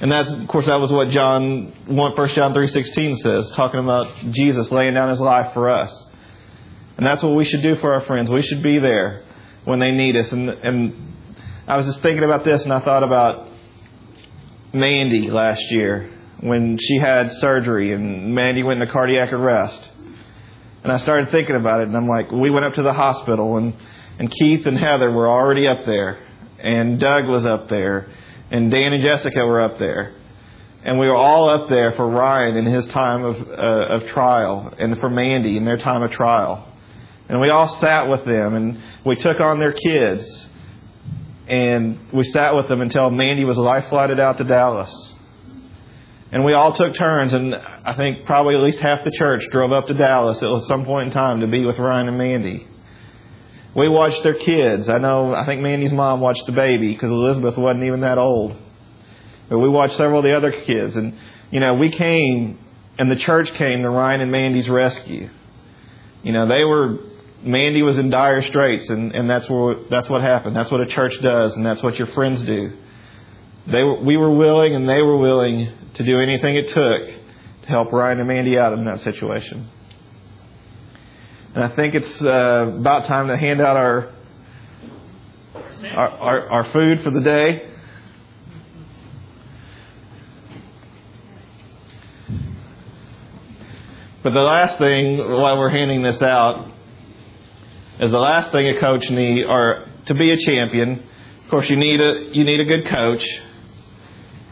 And 0.00 0.10
that's, 0.10 0.30
of 0.30 0.48
course, 0.48 0.66
that 0.66 0.80
was 0.80 0.90
what 0.90 1.10
John, 1.10 1.72
1 1.86 2.16
John 2.30 2.54
3.16 2.54 3.18
says, 3.18 3.50
talking 3.52 3.80
about 3.80 4.14
Jesus 4.30 4.70
laying 4.70 4.94
down 4.94 5.10
his 5.10 5.20
life 5.20 5.52
for 5.52 5.70
us. 5.70 6.06
And 6.96 7.06
that's 7.06 7.22
what 7.22 7.34
we 7.34 7.44
should 7.44 7.62
do 7.62 7.76
for 7.76 7.92
our 7.92 8.00
friends. 8.02 8.30
We 8.30 8.42
should 8.42 8.62
be 8.62 8.78
there 8.78 9.24
when 9.64 9.78
they 9.78 9.92
need 9.92 10.16
us. 10.16 10.32
And, 10.32 10.48
and 10.48 11.15
I 11.68 11.76
was 11.76 11.86
just 11.86 12.00
thinking 12.00 12.22
about 12.22 12.44
this, 12.44 12.62
and 12.62 12.72
I 12.72 12.78
thought 12.78 13.02
about 13.02 13.48
Mandy 14.72 15.32
last 15.32 15.64
year 15.72 16.12
when 16.38 16.78
she 16.80 16.98
had 16.98 17.32
surgery, 17.32 17.92
and 17.92 18.32
Mandy 18.36 18.62
went 18.62 18.80
into 18.80 18.92
cardiac 18.92 19.32
arrest. 19.32 19.90
And 20.84 20.92
I 20.92 20.98
started 20.98 21.32
thinking 21.32 21.56
about 21.56 21.80
it, 21.80 21.88
and 21.88 21.96
I'm 21.96 22.06
like, 22.06 22.30
we 22.30 22.50
went 22.50 22.66
up 22.66 22.74
to 22.74 22.82
the 22.84 22.92
hospital, 22.92 23.56
and, 23.56 23.74
and 24.20 24.30
Keith 24.30 24.64
and 24.64 24.78
Heather 24.78 25.10
were 25.10 25.28
already 25.28 25.66
up 25.66 25.84
there, 25.84 26.20
and 26.60 27.00
Doug 27.00 27.26
was 27.26 27.44
up 27.44 27.68
there, 27.68 28.10
and 28.52 28.70
Dan 28.70 28.92
and 28.92 29.02
Jessica 29.02 29.44
were 29.44 29.60
up 29.60 29.76
there. 29.76 30.14
And 30.84 31.00
we 31.00 31.08
were 31.08 31.16
all 31.16 31.50
up 31.50 31.68
there 31.68 31.94
for 31.96 32.08
Ryan 32.08 32.56
in 32.58 32.66
his 32.66 32.86
time 32.86 33.24
of, 33.24 33.36
uh, 33.42 33.94
of 33.96 34.06
trial, 34.10 34.72
and 34.78 34.96
for 35.00 35.10
Mandy 35.10 35.56
in 35.56 35.64
their 35.64 35.78
time 35.78 36.04
of 36.04 36.12
trial. 36.12 36.72
And 37.28 37.40
we 37.40 37.50
all 37.50 37.66
sat 37.80 38.08
with 38.08 38.24
them, 38.24 38.54
and 38.54 38.80
we 39.04 39.16
took 39.16 39.40
on 39.40 39.58
their 39.58 39.72
kids, 39.72 40.46
and 41.46 42.12
we 42.12 42.24
sat 42.24 42.54
with 42.56 42.68
them 42.68 42.80
until 42.80 43.10
Mandy 43.10 43.44
was 43.44 43.56
life 43.56 43.88
flighted 43.88 44.18
out 44.18 44.38
to 44.38 44.44
Dallas. 44.44 45.14
And 46.32 46.44
we 46.44 46.54
all 46.54 46.72
took 46.72 46.94
turns, 46.94 47.32
and 47.32 47.54
I 47.54 47.94
think 47.94 48.26
probably 48.26 48.56
at 48.56 48.60
least 48.60 48.80
half 48.80 49.04
the 49.04 49.12
church 49.12 49.44
drove 49.52 49.72
up 49.72 49.86
to 49.86 49.94
Dallas 49.94 50.42
at 50.42 50.62
some 50.62 50.84
point 50.84 51.08
in 51.08 51.12
time 51.12 51.40
to 51.40 51.46
be 51.46 51.64
with 51.64 51.78
Ryan 51.78 52.08
and 52.08 52.18
Mandy. 52.18 52.66
We 53.76 53.88
watched 53.88 54.22
their 54.22 54.34
kids. 54.34 54.88
I 54.88 54.98
know, 54.98 55.34
I 55.34 55.44
think 55.44 55.60
Mandy's 55.62 55.92
mom 55.92 56.20
watched 56.20 56.44
the 56.46 56.52
baby 56.52 56.92
because 56.92 57.10
Elizabeth 57.10 57.56
wasn't 57.56 57.84
even 57.84 58.00
that 58.00 58.18
old. 58.18 58.56
But 59.48 59.58
we 59.58 59.68
watched 59.68 59.96
several 59.96 60.18
of 60.18 60.24
the 60.24 60.36
other 60.36 60.50
kids. 60.62 60.96
And, 60.96 61.16
you 61.50 61.60
know, 61.60 61.74
we 61.74 61.90
came, 61.90 62.58
and 62.98 63.10
the 63.10 63.16
church 63.16 63.52
came 63.52 63.82
to 63.82 63.90
Ryan 63.90 64.22
and 64.22 64.32
Mandy's 64.32 64.68
rescue. 64.68 65.30
You 66.22 66.32
know, 66.32 66.48
they 66.48 66.64
were, 66.64 66.98
Mandy 67.46 67.82
was 67.82 67.96
in 67.96 68.10
dire 68.10 68.42
straits, 68.42 68.90
and, 68.90 69.12
and 69.12 69.30
that's, 69.30 69.48
where, 69.48 69.76
that's 69.88 70.08
what 70.10 70.20
happened. 70.20 70.56
That's 70.56 70.70
what 70.70 70.80
a 70.80 70.86
church 70.86 71.20
does, 71.22 71.56
and 71.56 71.64
that's 71.64 71.80
what 71.80 71.96
your 71.96 72.08
friends 72.08 72.42
do. 72.42 72.72
They 73.66 73.82
were, 73.82 74.02
we 74.02 74.16
were 74.16 74.36
willing, 74.36 74.74
and 74.74 74.88
they 74.88 75.00
were 75.00 75.16
willing 75.16 75.72
to 75.94 76.04
do 76.04 76.20
anything 76.20 76.56
it 76.56 76.68
took 76.68 77.06
to 77.62 77.68
help 77.68 77.92
Ryan 77.92 78.18
and 78.18 78.28
Mandy 78.28 78.58
out 78.58 78.72
in 78.72 78.84
that 78.86 79.00
situation. 79.00 79.68
And 81.54 81.64
I 81.64 81.74
think 81.74 81.94
it's 81.94 82.20
uh, 82.20 82.74
about 82.78 83.06
time 83.06 83.28
to 83.28 83.36
hand 83.36 83.60
out 83.60 83.76
our, 83.76 84.12
our, 85.94 86.08
our, 86.08 86.48
our 86.48 86.72
food 86.72 87.02
for 87.02 87.10
the 87.10 87.20
day. 87.20 87.70
But 94.24 94.34
the 94.34 94.42
last 94.42 94.78
thing, 94.78 95.18
while 95.18 95.56
we're 95.56 95.70
handing 95.70 96.02
this 96.02 96.20
out, 96.20 96.72
is 97.98 98.10
the 98.10 98.18
last 98.18 98.52
thing 98.52 98.68
a 98.68 98.78
coach 98.78 99.08
need, 99.10 99.44
or 99.44 99.86
to 100.06 100.14
be 100.14 100.30
a 100.30 100.36
champion. 100.36 101.02
Of 101.44 101.50
course, 101.50 101.70
you 101.70 101.76
need 101.76 102.00
a 102.00 102.30
you 102.32 102.44
need 102.44 102.60
a 102.60 102.64
good 102.64 102.86
coach, 102.86 103.26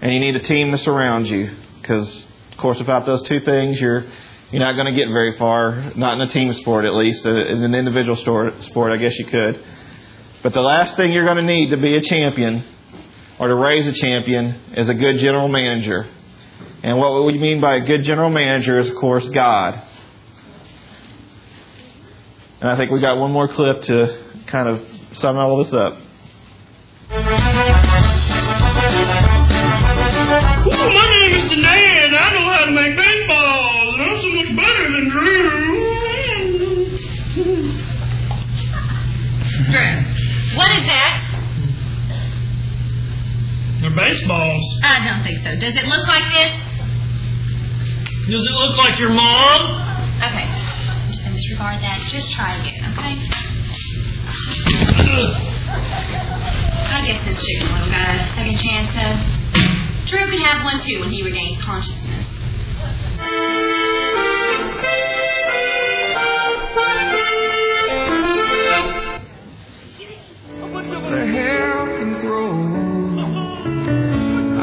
and 0.00 0.12
you 0.12 0.20
need 0.20 0.36
a 0.36 0.40
team 0.40 0.70
to 0.70 0.78
surround 0.78 1.26
you. 1.26 1.54
Because, 1.80 2.26
of 2.52 2.58
course, 2.58 2.78
without 2.78 3.04
those 3.04 3.22
two 3.22 3.40
things, 3.44 3.80
you're 3.80 4.04
you're 4.50 4.62
not 4.62 4.74
going 4.76 4.86
to 4.86 4.98
get 4.98 5.08
very 5.08 5.36
far. 5.36 5.92
Not 5.94 6.14
in 6.14 6.28
a 6.28 6.32
team 6.32 6.52
sport, 6.54 6.84
at 6.84 6.94
least. 6.94 7.26
Uh, 7.26 7.30
in 7.30 7.62
an 7.62 7.74
individual 7.74 8.16
sport, 8.16 8.92
I 8.92 8.96
guess 8.96 9.18
you 9.18 9.26
could. 9.26 9.62
But 10.42 10.52
the 10.52 10.60
last 10.60 10.96
thing 10.96 11.12
you're 11.12 11.24
going 11.24 11.38
to 11.38 11.42
need 11.42 11.70
to 11.70 11.76
be 11.76 11.96
a 11.96 12.00
champion, 12.00 12.64
or 13.38 13.48
to 13.48 13.54
raise 13.54 13.86
a 13.86 13.92
champion, 13.92 14.60
is 14.76 14.88
a 14.88 14.94
good 14.94 15.18
general 15.18 15.48
manager. 15.48 16.08
And 16.82 16.98
what 16.98 17.24
we 17.24 17.38
mean 17.38 17.60
by 17.60 17.76
a 17.76 17.80
good 17.80 18.04
general 18.04 18.30
manager 18.30 18.78
is, 18.78 18.88
of 18.88 18.96
course, 18.96 19.28
God. 19.28 19.82
And 22.64 22.72
I 22.72 22.78
think 22.78 22.90
we 22.90 22.98
got 22.98 23.18
one 23.18 23.30
more 23.30 23.46
clip 23.46 23.82
to 23.82 24.24
kind 24.46 24.70
of 24.70 24.80
sum 25.18 25.36
all 25.36 25.62
this 25.62 25.70
up. 25.74 25.92
Ooh, 25.92 27.20
my 30.72 31.10
name 31.12 31.44
is 31.44 31.50
Dan. 31.52 32.14
I 32.14 32.32
know 32.32 32.48
how 32.50 32.64
to 32.64 32.70
make 32.72 32.96
baseballs. 32.96 34.00
I'm 34.00 34.16
so 34.18 34.30
much 34.30 34.56
better 34.56 34.90
than 34.90 35.10
Drew. 35.10 35.44
Drew, 39.68 39.92
what 40.56 40.70
is 40.72 40.84
that? 40.88 41.20
They're 43.82 43.94
baseballs. 43.94 44.80
I 44.82 45.04
don't 45.06 45.22
think 45.22 45.44
so. 45.44 45.50
Does 45.60 45.76
it 45.76 45.84
look 45.84 46.08
like 46.08 46.24
this? 46.32 46.50
Does 48.30 48.46
it 48.46 48.52
look 48.52 48.78
like 48.78 48.98
your 48.98 49.10
mom? 49.10 49.82
Okay. 50.22 50.53
Disregard 51.54 51.78
that. 51.82 52.02
Just 52.08 52.32
try 52.32 52.56
again, 52.56 52.82
okay? 52.92 53.14
I 56.90 57.06
guess 57.06 57.24
this 57.24 57.46
chicken 57.46 57.72
little 57.72 57.88
got 57.88 58.14
a 58.14 58.18
second 58.34 58.58
chance, 58.58 58.90
so 58.94 59.02
Drew 60.06 60.26
can 60.30 60.40
have 60.40 60.64
one 60.64 60.80
too 60.80 61.00
when 61.00 61.10
he 61.10 61.22
regains 61.22 61.62
consciousness. 61.62 62.26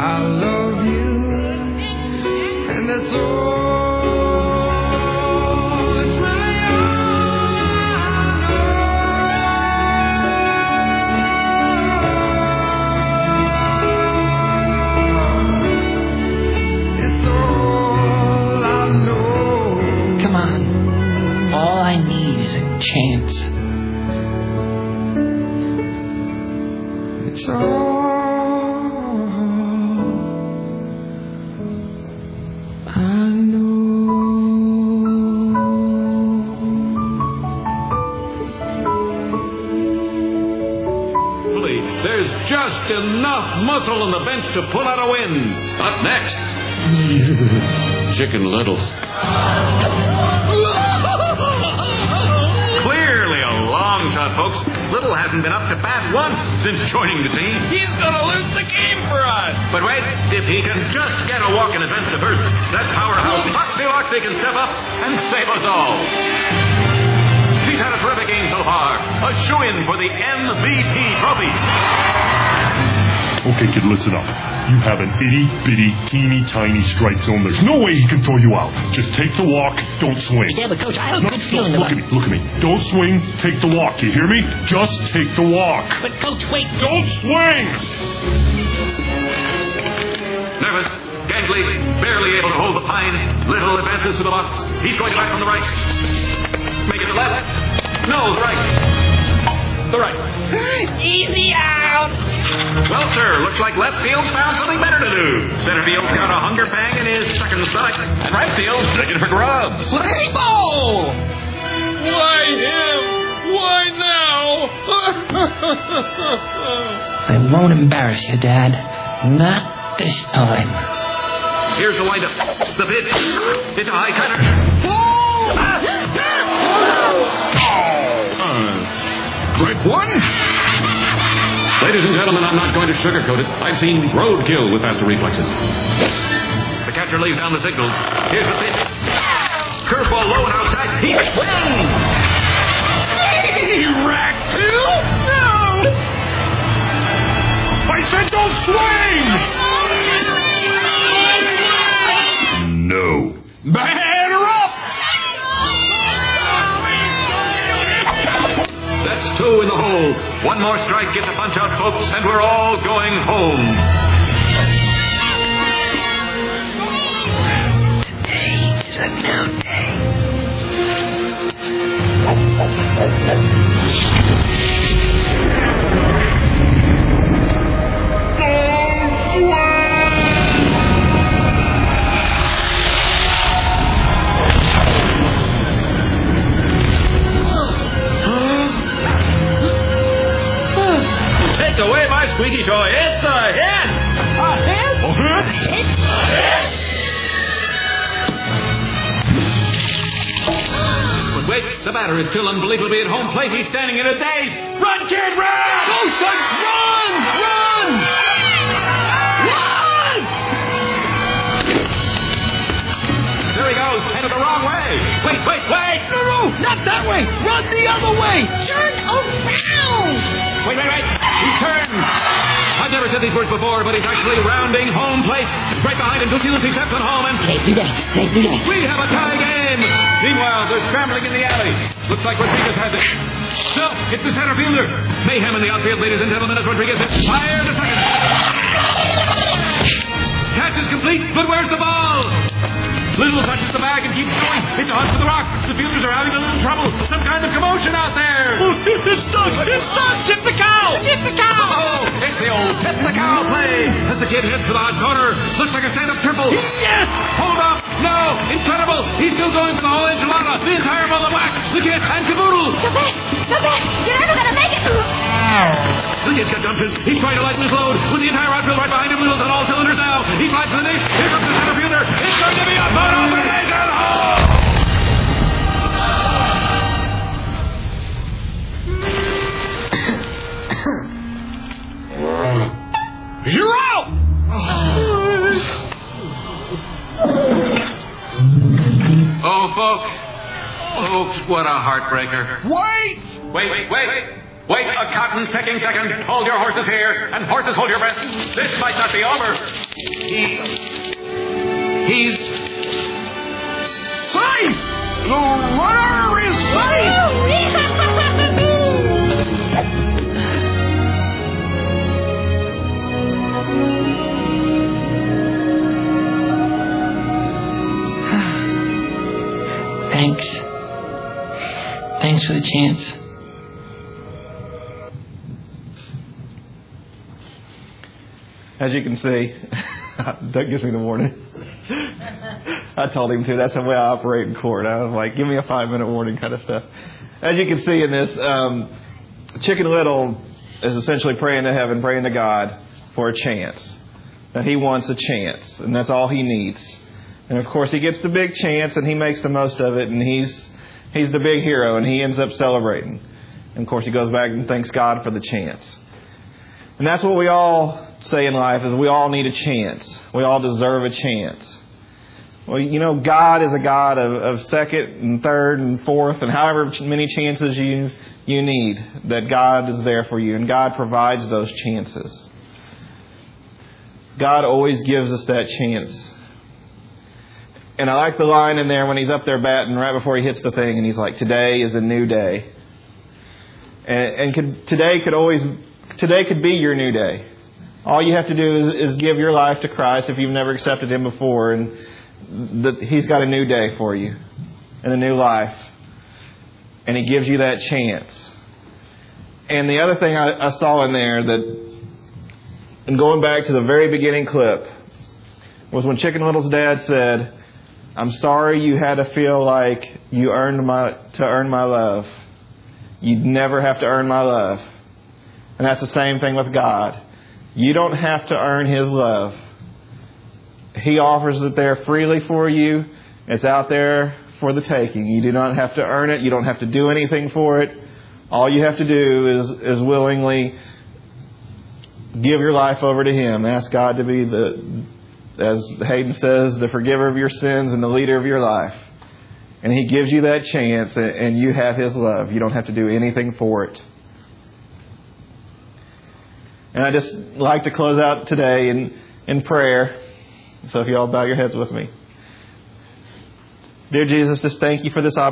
I 0.04 0.20
love 0.24 0.86
you, 0.86 1.12
and 2.70 2.90
that's 2.90 3.14
all. 3.16 3.61
Need 22.82 23.28
chance. 23.28 23.34
It's 27.28 27.50
all 27.50 28.12
I 32.88 33.38
There's 42.04 42.50
just 42.50 42.90
enough 42.90 43.64
muscle 43.64 44.06
in 44.06 44.12
the 44.12 44.26
bench 44.26 44.44
to 44.56 44.68
pull 44.72 44.82
out 44.82 44.98
a 44.98 45.12
win. 45.12 45.54
Up 45.80 46.02
next, 46.04 46.34
Chicken 48.18 48.44
Littles. 48.46 50.11
Long 54.22 54.38
folks. 54.38 54.62
Little 54.94 55.16
hasn't 55.16 55.42
been 55.42 55.52
up 55.52 55.70
to 55.74 55.78
bat 55.82 56.14
once 56.14 56.38
since 56.62 56.78
joining 56.94 57.26
the 57.26 57.34
team. 57.34 57.58
He's 57.74 57.90
gonna 57.98 58.26
lose 58.30 58.54
the 58.54 58.66
game 58.70 59.02
for 59.10 59.26
us. 59.26 59.58
But 59.74 59.82
wait, 59.82 60.04
if 60.30 60.46
he 60.46 60.62
can 60.62 60.78
just 60.94 61.18
get 61.26 61.42
a 61.42 61.50
walk 61.58 61.74
in 61.74 61.82
advance 61.82 62.08
to 62.14 62.20
first, 62.22 62.42
that 62.70 62.86
powerhouse 62.94 63.42
Foxy 63.50 63.84
Loxy 63.84 64.22
can 64.22 64.38
step 64.38 64.54
up 64.54 64.70
and 64.70 65.18
save 65.34 65.50
us 65.50 65.64
all. 65.66 65.98
He's 67.66 67.82
had 67.82 67.94
a 67.94 68.00
terrific 68.04 68.28
game 68.28 68.46
so 68.50 68.62
far. 68.64 69.02
A 69.02 69.34
shoe-in 69.48 69.86
for 69.90 69.98
the 69.98 70.10
MVP 70.10 70.98
trophy. 71.18 71.52
Okay, 73.50 73.74
kid, 73.74 73.86
listen 73.90 74.14
up. 74.14 74.51
You 74.72 74.78
have 74.80 75.02
an 75.02 75.12
itty 75.20 75.46
bitty, 75.68 75.92
teeny 76.08 76.46
tiny 76.48 76.82
strike 76.84 77.22
zone. 77.24 77.44
There's 77.44 77.62
no 77.62 77.80
way 77.80 77.94
he 77.94 78.08
can 78.08 78.24
throw 78.24 78.38
you 78.38 78.56
out. 78.56 78.72
Just 78.94 79.12
take 79.16 79.36
the 79.36 79.44
walk, 79.44 79.76
don't 80.00 80.16
swing. 80.16 80.48
Yeah, 80.56 80.70
but 80.70 80.80
coach, 80.80 80.96
I 80.96 81.10
have 81.10 81.20
a 81.20 81.24
No, 81.24 81.30
good 81.30 81.40
no, 81.44 81.50
feeling 81.52 81.72
look 81.74 81.92
about 81.92 81.92
at 81.92 81.98
me, 81.98 82.16
look 82.16 82.24
at 82.24 82.32
me. 82.32 82.40
Don't 82.64 82.82
swing, 82.88 83.20
take 83.44 83.60
the 83.60 83.68
walk. 83.68 84.02
You 84.02 84.12
hear 84.14 84.28
me? 84.28 84.40
Just 84.64 84.96
take 85.12 85.28
the 85.36 85.44
walk. 85.44 85.92
But 86.02 86.14
coach, 86.24 86.46
wait. 86.48 86.72
Don't 86.80 87.04
swing! 87.20 87.68
Nervous, 90.64 90.88
gangly, 91.28 91.64
barely 92.00 92.32
able 92.40 92.56
to 92.56 92.60
hold 92.64 92.76
the 92.80 92.88
pine. 92.88 93.50
Little 93.52 93.76
advances 93.78 94.16
to 94.18 94.24
the 94.24 94.30
box. 94.32 94.56
He's 94.88 94.96
going 94.98 95.14
back 95.14 95.32
from 95.36 95.42
the 95.42 95.48
right. 95.52 95.68
Make 96.88 97.02
it 97.04 97.08
the 97.08 97.14
left. 97.20 98.08
No, 98.08 98.34
the 98.34 98.40
right. 98.40 99.92
The 99.92 100.00
right. 100.00 101.02
Easy 101.04 101.52
out. 101.54 102.21
Well, 102.90 103.08
sir, 103.14 103.40
looks 103.44 103.60
like 103.60 103.76
left 103.78 104.02
field's 104.04 104.30
found 104.32 104.58
something 104.58 104.80
better 104.80 105.00
to 105.00 105.10
do. 105.12 105.56
Center 105.64 105.84
field's 105.86 106.12
got 106.12 106.30
a 106.30 106.40
hunger 106.40 106.66
pang 106.68 106.98
in 107.00 107.06
his 107.08 107.32
second 107.40 107.64
stomach. 107.66 107.96
And 107.98 108.34
right 108.34 108.54
field's 108.56 108.92
digging 108.98 109.20
for 109.20 109.28
grubs. 109.30 109.88
Play 109.90 110.32
ball. 110.34 111.08
Why 111.08 112.46
him? 112.46 113.00
Why 113.56 113.90
now? 113.96 114.70
I 117.32 117.38
won't 117.52 117.72
embarrass 117.72 118.22
you, 118.24 118.36
Dad. 118.38 118.72
Not 119.32 119.98
this 120.00 120.22
time. 120.34 120.68
Here's 121.78 121.96
the 121.96 122.04
windup. 122.04 122.32
The 122.78 122.86
pitch. 122.86 123.08
It's 123.80 123.88
a 123.88 123.92
high 123.92 124.12
cutter. 124.12 124.36
Ah! 124.90 125.80
Strike 129.56 129.86
one. 129.86 130.61
Ladies 131.82 132.06
and 132.06 132.14
gentlemen, 132.14 132.44
I'm 132.44 132.56
not 132.56 132.74
going 132.76 132.88
to 132.88 132.94
sugarcoat 132.94 133.40
it. 133.40 133.48
I've 133.48 133.78
seen 133.78 134.02
roadkill 134.14 134.72
with 134.72 134.84
faster 134.84 135.04
reflexes. 135.06 135.50
The 135.50 136.92
catcher 136.94 137.18
lays 137.20 137.36
down 137.38 137.54
the 137.54 137.60
signals. 137.62 137.92
Here's 138.30 138.46
the 138.46 138.54
pitch. 138.54 138.78
Curveball 139.90 140.30
low 140.30 140.46
and 140.46 140.54
outside. 140.54 141.04
He 141.04 141.12
swings. 141.34 141.90
He 143.66 143.86
racked 144.06 144.52
two. 144.54 144.62
No. 144.62 145.90
I 147.90 148.00
said 148.10 148.30
don't 148.32 148.56
swing. 148.64 149.26
No. 152.88 153.36
Batter 153.66 154.46
up. 154.46 154.72
That's 159.04 159.38
two 159.38 159.62
in 159.62 159.68
the 159.68 159.76
hole. 159.76 160.31
One 160.44 160.60
more 160.60 160.78
strike 160.80 161.14
gets 161.14 161.28
a 161.28 161.34
punch 161.34 161.56
out, 161.56 161.78
folks, 161.78 162.02
and 162.16 162.26
we're 162.26 162.42
all 162.42 162.76
going 162.84 163.14
home. 163.22 164.02
Away 191.82 192.08
my 192.10 192.26
squeaky 192.34 192.64
toy. 192.64 192.90
It's 192.94 193.24
a 193.24 193.54
hit. 193.54 193.90
A 194.38 194.56
hit? 194.62 194.94
Oh, 195.04 195.14
hit! 195.14 195.46
Hit! 195.74 195.88
But 201.36 201.48
wait, 201.50 201.64
the 201.86 201.92
batter 201.92 202.18
is 202.18 202.30
still 202.30 202.48
unbelievably 202.48 203.02
at 203.02 203.08
home 203.08 203.32
plate. 203.34 203.52
He's 203.52 203.68
standing 203.68 203.98
in 203.98 204.06
a 204.06 204.14
daze. 204.14 204.54
Run, 204.80 205.08
kid, 205.08 205.38
run! 205.38 205.88
Go, 205.88 206.10
son, 206.20 206.38
run! 206.62 207.12
Run! 207.42 208.02
Run! 208.02 208.21
He 213.72 213.80
goes, 213.80 214.04
headed 214.12 214.32
the 214.32 214.36
wrong 214.36 214.68
way. 214.68 215.00
Wait, 215.24 215.40
wait, 215.48 215.64
wait! 215.72 216.00
No, 216.12 216.20
no, 216.20 216.40
not 216.60 216.84
that 216.84 217.08
way. 217.08 217.24
Run 217.24 217.64
the 217.72 217.84
other 217.88 218.12
way. 218.20 218.44
Turn 218.68 218.96
around. 219.00 220.20
Wait, 220.68 220.76
wait, 220.76 220.92
wait! 220.92 221.06
He's 221.08 221.56
turned! 221.64 221.96
I've 222.84 222.92
never 222.92 223.08
said 223.08 223.24
these 223.24 223.32
words 223.32 223.48
before, 223.48 223.88
but 223.88 223.96
he's 223.96 224.04
actually 224.04 224.44
rounding 224.44 224.92
home 224.92 225.24
plate. 225.24 225.48
Right 225.88 225.96
behind 225.96 226.20
him, 226.20 226.30
Lucy 226.36 226.52
Lucy 226.52 226.76
steps 226.76 226.92
on 226.92 227.00
home 227.00 227.32
and... 227.32 227.40
Safety 227.48 227.72
day, 227.72 227.88
safety 228.12 228.44
day. 228.44 228.60
We 228.68 228.84
have 228.84 229.00
a 229.00 229.08
tie 229.08 229.40
game! 229.40 229.80
Meanwhile, 229.80 230.68
they're 230.68 230.84
scrambling 230.92 231.24
in 231.24 231.32
the 231.32 231.48
alley. 231.48 231.72
Looks 232.12 232.28
like 232.28 232.36
Rodriguez 232.44 232.76
has 232.76 232.92
it. 232.92 233.04
No, 233.80 233.88
it's 234.12 234.24
the 234.28 234.36
center 234.36 234.54
fielder. 234.60 234.84
Mayhem 235.24 235.56
in 235.56 235.62
the 235.64 235.72
outfield, 235.72 236.04
ladies 236.04 236.20
and 236.20 236.28
gentlemen, 236.28 236.60
as 236.60 236.66
Rodriguez 236.68 237.00
hits 237.00 237.16
fired 237.24 237.64
to 237.64 237.74
second. 237.74 238.00
Catch 240.60 240.76
is 240.84 240.90
complete, 240.92 241.24
but 241.34 241.48
where's 241.48 241.70
the 241.72 241.80
ball? 241.80 242.28
Little 243.20 243.44
touches 243.44 243.68
the 243.76 243.84
bag 243.84 244.08
and 244.08 244.16
keeps 244.16 244.32
going. 244.40 244.64
It's 244.80 244.88
a 244.88 244.96
hunt 244.96 245.12
for 245.12 245.20
the 245.20 245.28
rock. 245.28 245.46
The 245.68 245.76
fielders 245.76 246.04
are 246.08 246.16
having 246.16 246.32
a 246.32 246.42
little 246.42 246.62
trouble. 246.64 246.88
Some 247.12 247.22
kind 247.28 247.44
of 247.44 247.52
commotion 247.52 247.92
out 247.92 248.16
there. 248.16 248.56
Oh, 248.60 248.72
it's 248.88 249.24
stuck. 249.28 249.52
It's 249.68 249.88
stuck. 249.92 250.16
Tip 250.32 250.42
the 250.48 250.56
cow. 250.56 250.96
Tip 251.04 251.20
the 251.28 251.36
cow. 251.36 251.52
Oh, 251.52 251.76
oh, 251.76 252.08
oh, 252.08 252.26
it's 252.26 252.40
the 252.40 252.50
old 252.50 252.76
tip 252.80 252.96
the 253.04 253.14
cow 253.14 253.46
play 253.52 253.92
as 254.10 254.18
the 254.20 254.30
kid 254.32 254.48
hits 254.48 254.64
for 254.64 254.74
the 254.74 254.82
hot 254.82 254.96
corner. 254.98 255.36
Looks 255.60 255.76
like 255.76 255.84
a 255.84 255.92
stand-up 255.92 256.24
triple. 256.24 256.50
Yes. 256.56 257.12
Hold 257.36 257.60
up! 257.60 257.84
No! 258.00 258.40
Incredible! 258.50 259.04
He's 259.20 259.36
still 259.36 259.52
going 259.52 259.76
for 259.76 259.84
the 259.84 259.92
whole 259.92 260.08
enchilada! 260.08 260.64
The 260.66 260.80
entire 260.80 261.08
ball 261.12 261.28
of 261.28 261.34
wax! 261.36 261.54
The 261.76 261.84
kid 261.84 262.00
and 262.00 262.24
caboodle! 262.26 262.74
The 262.80 262.92
best, 262.96 263.16
the 263.52 263.60
best. 263.60 263.84
You're 264.08 264.20
never 264.24 264.36
gonna 264.40 264.56
make 264.58 264.74
it. 264.74 264.88
The 266.22 266.38
kid's 266.38 266.52
got 266.52 266.62
Johnson. 266.62 266.90
He's 267.04 267.20
trying 267.20 267.36
to 267.38 267.44
lighten 267.44 267.62
his 267.64 267.72
load. 267.72 267.98
With 268.14 268.22
the 268.22 268.30
entire 268.30 268.54
outfield 268.54 268.78
right 268.78 268.90
behind 268.90 269.12
him, 269.12 269.20
Little's 269.20 269.42
on 269.42 269.50
all 269.50 269.66
cylinders 269.66 269.98
now. 269.98 270.24
He 270.38 270.48
flies 270.50 270.70
to 270.70 270.78
the 270.78 270.86
dish. 270.86 271.02
Here 271.18 271.30
comes 271.34 271.46
the 271.50 271.54
center 271.54 271.76
fielder. 271.82 272.02
It's 272.06 272.38
going 272.38 272.56
to 272.56 272.66
be 272.70 272.78
a 272.78 272.88
photo 272.94 273.20
finish 273.34 273.70
at 273.74 273.90
home! 273.90 275.52
You're 283.46 283.76
out. 283.76 284.08
Oh, 289.44 289.74
folks. 289.76 290.12
Folks, 291.08 291.50
what 291.50 291.66
a 291.66 291.70
heartbreaker. 291.70 292.64
Wait. 292.66 293.54
Wait, 293.54 293.70
wait, 293.70 293.90
wait. 293.90 294.41
Wait, 294.72 294.88
a 294.88 295.14
cotton 295.14 295.46
picking 295.48 295.80
second. 295.82 296.10
Hold 296.28 296.46
your 296.46 296.58
horses 296.58 296.86
here. 296.86 297.30
And 297.34 297.46
horses, 297.46 297.76
hold 297.76 297.90
your 297.90 298.00
breath. 298.00 298.16
This 298.56 298.80
might 298.80 298.96
not 298.96 299.12
be 299.12 299.22
over. 299.22 299.54
He. 300.24 300.56
He's. 302.08 302.38
Safe. 304.32 304.78
The 305.24 305.30
runner 305.30 306.40
is 306.48 306.56
safe. 306.56 306.72
Thanks. 320.14 320.48
Thanks 322.22 322.46
for 322.46 322.54
the 322.54 322.62
chance. 322.62 323.21
As 328.82 328.92
you 328.94 329.04
can 329.04 329.16
see, 329.16 329.56
Doug 330.52 330.72
gives 330.72 330.84
me 330.84 330.90
the 330.90 330.98
warning. 330.98 331.40
I 332.98 333.12
told 333.14 333.32
him 333.32 333.44
to. 333.44 333.56
That's 333.56 333.76
the 333.76 333.84
way 333.84 333.96
I 333.96 334.08
operate 334.08 334.48
in 334.48 334.56
court. 334.56 334.88
I 334.88 335.04
was 335.04 335.14
like, 335.14 335.36
give 335.36 335.46
me 335.46 335.56
a 335.56 335.62
five 335.62 335.90
minute 335.90 336.08
warning 336.08 336.36
kind 336.38 336.52
of 336.52 336.64
stuff. 336.64 336.84
As 337.44 337.58
you 337.58 337.68
can 337.68 337.78
see 337.78 338.02
in 338.02 338.10
this, 338.10 338.36
um, 338.40 338.90
Chicken 339.60 339.86
Little 339.86 340.36
is 340.82 340.96
essentially 340.96 341.36
praying 341.36 341.66
to 341.66 341.74
heaven, 341.74 342.02
praying 342.02 342.24
to 342.24 342.32
God 342.32 342.76
for 343.14 343.30
a 343.30 343.36
chance. 343.36 343.78
That 344.54 344.66
he 344.66 344.76
wants 344.76 345.08
a 345.10 345.16
chance, 345.16 345.80
and 345.80 345.96
that's 345.96 346.10
all 346.10 346.28
he 346.28 346.42
needs. 346.42 346.84
And 347.50 347.60
of 347.60 347.68
course, 347.68 347.92
he 347.92 348.00
gets 348.00 348.18
the 348.22 348.30
big 348.30 348.56
chance, 348.56 348.98
and 348.98 349.06
he 349.06 349.14
makes 349.14 349.42
the 349.42 349.50
most 349.50 349.80
of 349.80 349.96
it, 349.96 350.08
and 350.08 350.24
he's 350.24 350.70
he's 351.14 351.32
the 351.32 351.40
big 351.40 351.62
hero, 351.62 351.98
and 351.98 352.08
he 352.08 352.20
ends 352.20 352.40
up 352.40 352.52
celebrating. 352.54 353.22
And 353.76 353.84
of 353.84 353.88
course, 353.88 354.06
he 354.06 354.12
goes 354.12 354.32
back 354.32 354.50
and 354.50 354.68
thanks 354.68 354.90
God 354.90 355.24
for 355.24 355.30
the 355.30 355.40
chance. 355.40 355.86
And 356.98 357.06
that's 357.08 357.24
what 357.24 357.36
we 357.36 357.48
all 357.48 358.11
say 358.24 358.46
in 358.46 358.54
life 358.54 358.84
is 358.84 358.94
we 358.96 359.08
all 359.08 359.30
need 359.30 359.46
a 359.46 359.52
chance. 359.52 360.20
We 360.34 360.44
all 360.44 360.60
deserve 360.60 361.06
a 361.06 361.10
chance. 361.10 361.78
Well, 362.68 362.80
you 362.80 363.00
know, 363.00 363.20
God 363.20 363.64
is 363.64 363.74
a 363.74 363.80
God 363.80 364.18
of, 364.18 364.34
of 364.34 364.62
second 364.68 365.00
and 365.00 365.44
third 365.44 365.80
and 365.80 366.06
fourth 366.06 366.42
and 366.42 366.52
however 366.52 366.92
many 367.02 367.28
chances 367.28 367.78
you 367.78 368.10
you 368.46 368.62
need. 368.62 369.04
That 369.26 369.50
God 369.50 369.90
is 369.90 370.02
there 370.04 370.26
for 370.26 370.40
you 370.40 370.56
and 370.56 370.68
God 370.68 370.96
provides 370.96 371.48
those 371.48 371.72
chances. 371.72 372.50
God 374.38 374.64
always 374.64 375.02
gives 375.02 375.32
us 375.32 375.44
that 375.46 375.68
chance. 375.68 376.32
And 377.98 378.10
I 378.10 378.16
like 378.16 378.38
the 378.38 378.46
line 378.46 378.78
in 378.78 378.88
there 378.88 379.06
when 379.06 379.18
he's 379.18 379.30
up 379.30 379.46
there 379.46 379.62
batting 379.62 379.96
right 379.96 380.14
before 380.14 380.38
he 380.38 380.44
hits 380.44 380.62
the 380.62 380.72
thing 380.72 380.98
and 380.98 381.06
he's 381.06 381.18
like, 381.18 381.38
Today 381.38 381.82
is 381.82 381.94
a 381.94 382.02
new 382.02 382.26
day. 382.26 382.72
And, 384.06 384.30
and 384.30 384.54
could, 384.54 384.88
today 384.88 385.20
could 385.20 385.34
always 385.34 385.62
today 386.18 386.46
could 386.46 386.62
be 386.62 386.76
your 386.76 386.96
new 386.96 387.12
day. 387.12 387.51
All 388.04 388.22
you 388.22 388.34
have 388.36 388.48
to 388.48 388.56
do 388.56 388.78
is, 388.78 389.12
is 389.12 389.16
give 389.18 389.38
your 389.38 389.52
life 389.52 389.82
to 389.82 389.88
Christ 389.88 390.30
if 390.30 390.38
you've 390.40 390.52
never 390.52 390.72
accepted 390.72 391.12
Him 391.12 391.24
before, 391.24 391.74
and 391.74 392.84
that 392.84 393.02
He's 393.02 393.28
got 393.28 393.44
a 393.44 393.46
new 393.46 393.66
day 393.66 393.96
for 393.98 394.16
you 394.16 394.36
and 395.04 395.14
a 395.14 395.18
new 395.18 395.36
life, 395.36 395.76
and 397.06 397.16
He 397.16 397.30
gives 397.30 397.48
you 397.48 397.60
that 397.60 397.80
chance. 397.82 398.50
And 399.70 399.88
the 399.88 400.00
other 400.00 400.16
thing 400.16 400.36
I, 400.36 400.68
I 400.68 400.70
saw 400.72 401.06
in 401.06 401.14
there 401.14 401.44
that, 401.46 402.02
and 403.08 403.18
going 403.20 403.42
back 403.42 403.66
to 403.66 403.74
the 403.74 403.84
very 403.84 404.10
beginning 404.10 404.48
clip, 404.48 404.88
was 405.94 406.04
when 406.04 406.18
Chicken 406.18 406.44
Little's 406.44 406.70
dad 406.70 407.02
said, 407.02 407.54
"I'm 408.16 408.32
sorry 408.32 408.84
you 408.84 408.98
had 408.98 409.16
to 409.16 409.26
feel 409.26 409.64
like 409.64 410.06
you 410.32 410.52
earned 410.52 410.86
my 410.86 411.12
to 411.34 411.44
earn 411.44 411.70
my 411.70 411.84
love. 411.84 412.26
You'd 413.20 413.46
never 413.46 413.80
have 413.80 414.00
to 414.00 414.06
earn 414.06 414.28
my 414.28 414.42
love." 414.42 414.80
And 415.78 415.86
that's 415.86 416.02
the 416.02 416.08
same 416.08 416.40
thing 416.40 416.56
with 416.56 416.74
God. 416.74 417.22
You 417.74 417.94
don't 417.94 418.16
have 418.16 418.48
to 418.48 418.56
earn 418.56 418.86
His 418.86 419.10
love. 419.10 419.54
He 420.96 421.20
offers 421.20 421.62
it 421.62 421.76
there 421.76 421.98
freely 422.06 422.42
for 422.42 422.70
you. 422.70 423.06
It's 423.48 423.64
out 423.64 423.90
there 423.90 424.38
for 424.60 424.74
the 424.74 424.82
taking. 424.82 425.26
You 425.28 425.42
do 425.42 425.52
not 425.52 425.76
have 425.76 425.96
to 425.96 426.02
earn 426.02 426.30
it. 426.30 426.42
You 426.42 426.50
don't 426.50 426.66
have 426.66 426.80
to 426.80 426.86
do 426.86 427.10
anything 427.10 427.50
for 427.50 427.82
it. 427.82 427.98
All 428.50 428.70
you 428.70 428.84
have 428.84 428.98
to 428.98 429.06
do 429.06 429.48
is, 429.48 429.70
is 429.82 430.02
willingly 430.02 430.76
give 432.34 432.60
your 432.60 432.74
life 432.74 433.02
over 433.02 433.24
to 433.24 433.34
Him. 433.34 433.66
Ask 433.66 433.92
God 433.92 434.18
to 434.18 434.24
be 434.24 434.44
the, 434.44 435.06
as 435.58 435.90
Hayden 436.06 436.34
says, 436.34 436.76
the 436.76 436.90
forgiver 436.92 437.28
of 437.28 437.38
your 437.38 437.50
sins 437.50 437.94
and 437.94 438.04
the 438.04 438.08
leader 438.08 438.38
of 438.38 438.46
your 438.46 438.60
life. 438.60 438.96
And 439.84 439.92
He 439.92 440.06
gives 440.06 440.32
you 440.32 440.42
that 440.42 440.66
chance, 440.66 441.16
and 441.16 441.58
you 441.58 441.74
have 441.74 441.96
His 441.96 442.14
love. 442.16 442.52
You 442.52 442.60
don't 442.60 442.74
have 442.74 442.88
to 442.88 442.94
do 442.94 443.08
anything 443.08 443.54
for 443.54 443.86
it. 443.86 444.02
And 446.94 447.04
I 447.04 447.12
just 447.12 447.34
like 447.34 447.84
to 447.84 447.92
close 447.92 448.20
out 448.20 448.48
today 448.48 448.90
in, 448.90 449.20
in 449.48 449.62
prayer. 449.62 450.22
So 450.90 451.02
if 451.02 451.08
you 451.08 451.16
all 451.16 451.28
bow 451.28 451.44
your 451.44 451.56
heads 451.56 451.76
with 451.76 451.92
me. 451.92 452.10
Dear 454.12 454.26
Jesus, 454.26 454.62
just 454.62 454.80
thank 454.80 455.06
you 455.06 455.12
for 455.12 455.22
this 455.22 455.38
opportunity. 455.38 455.50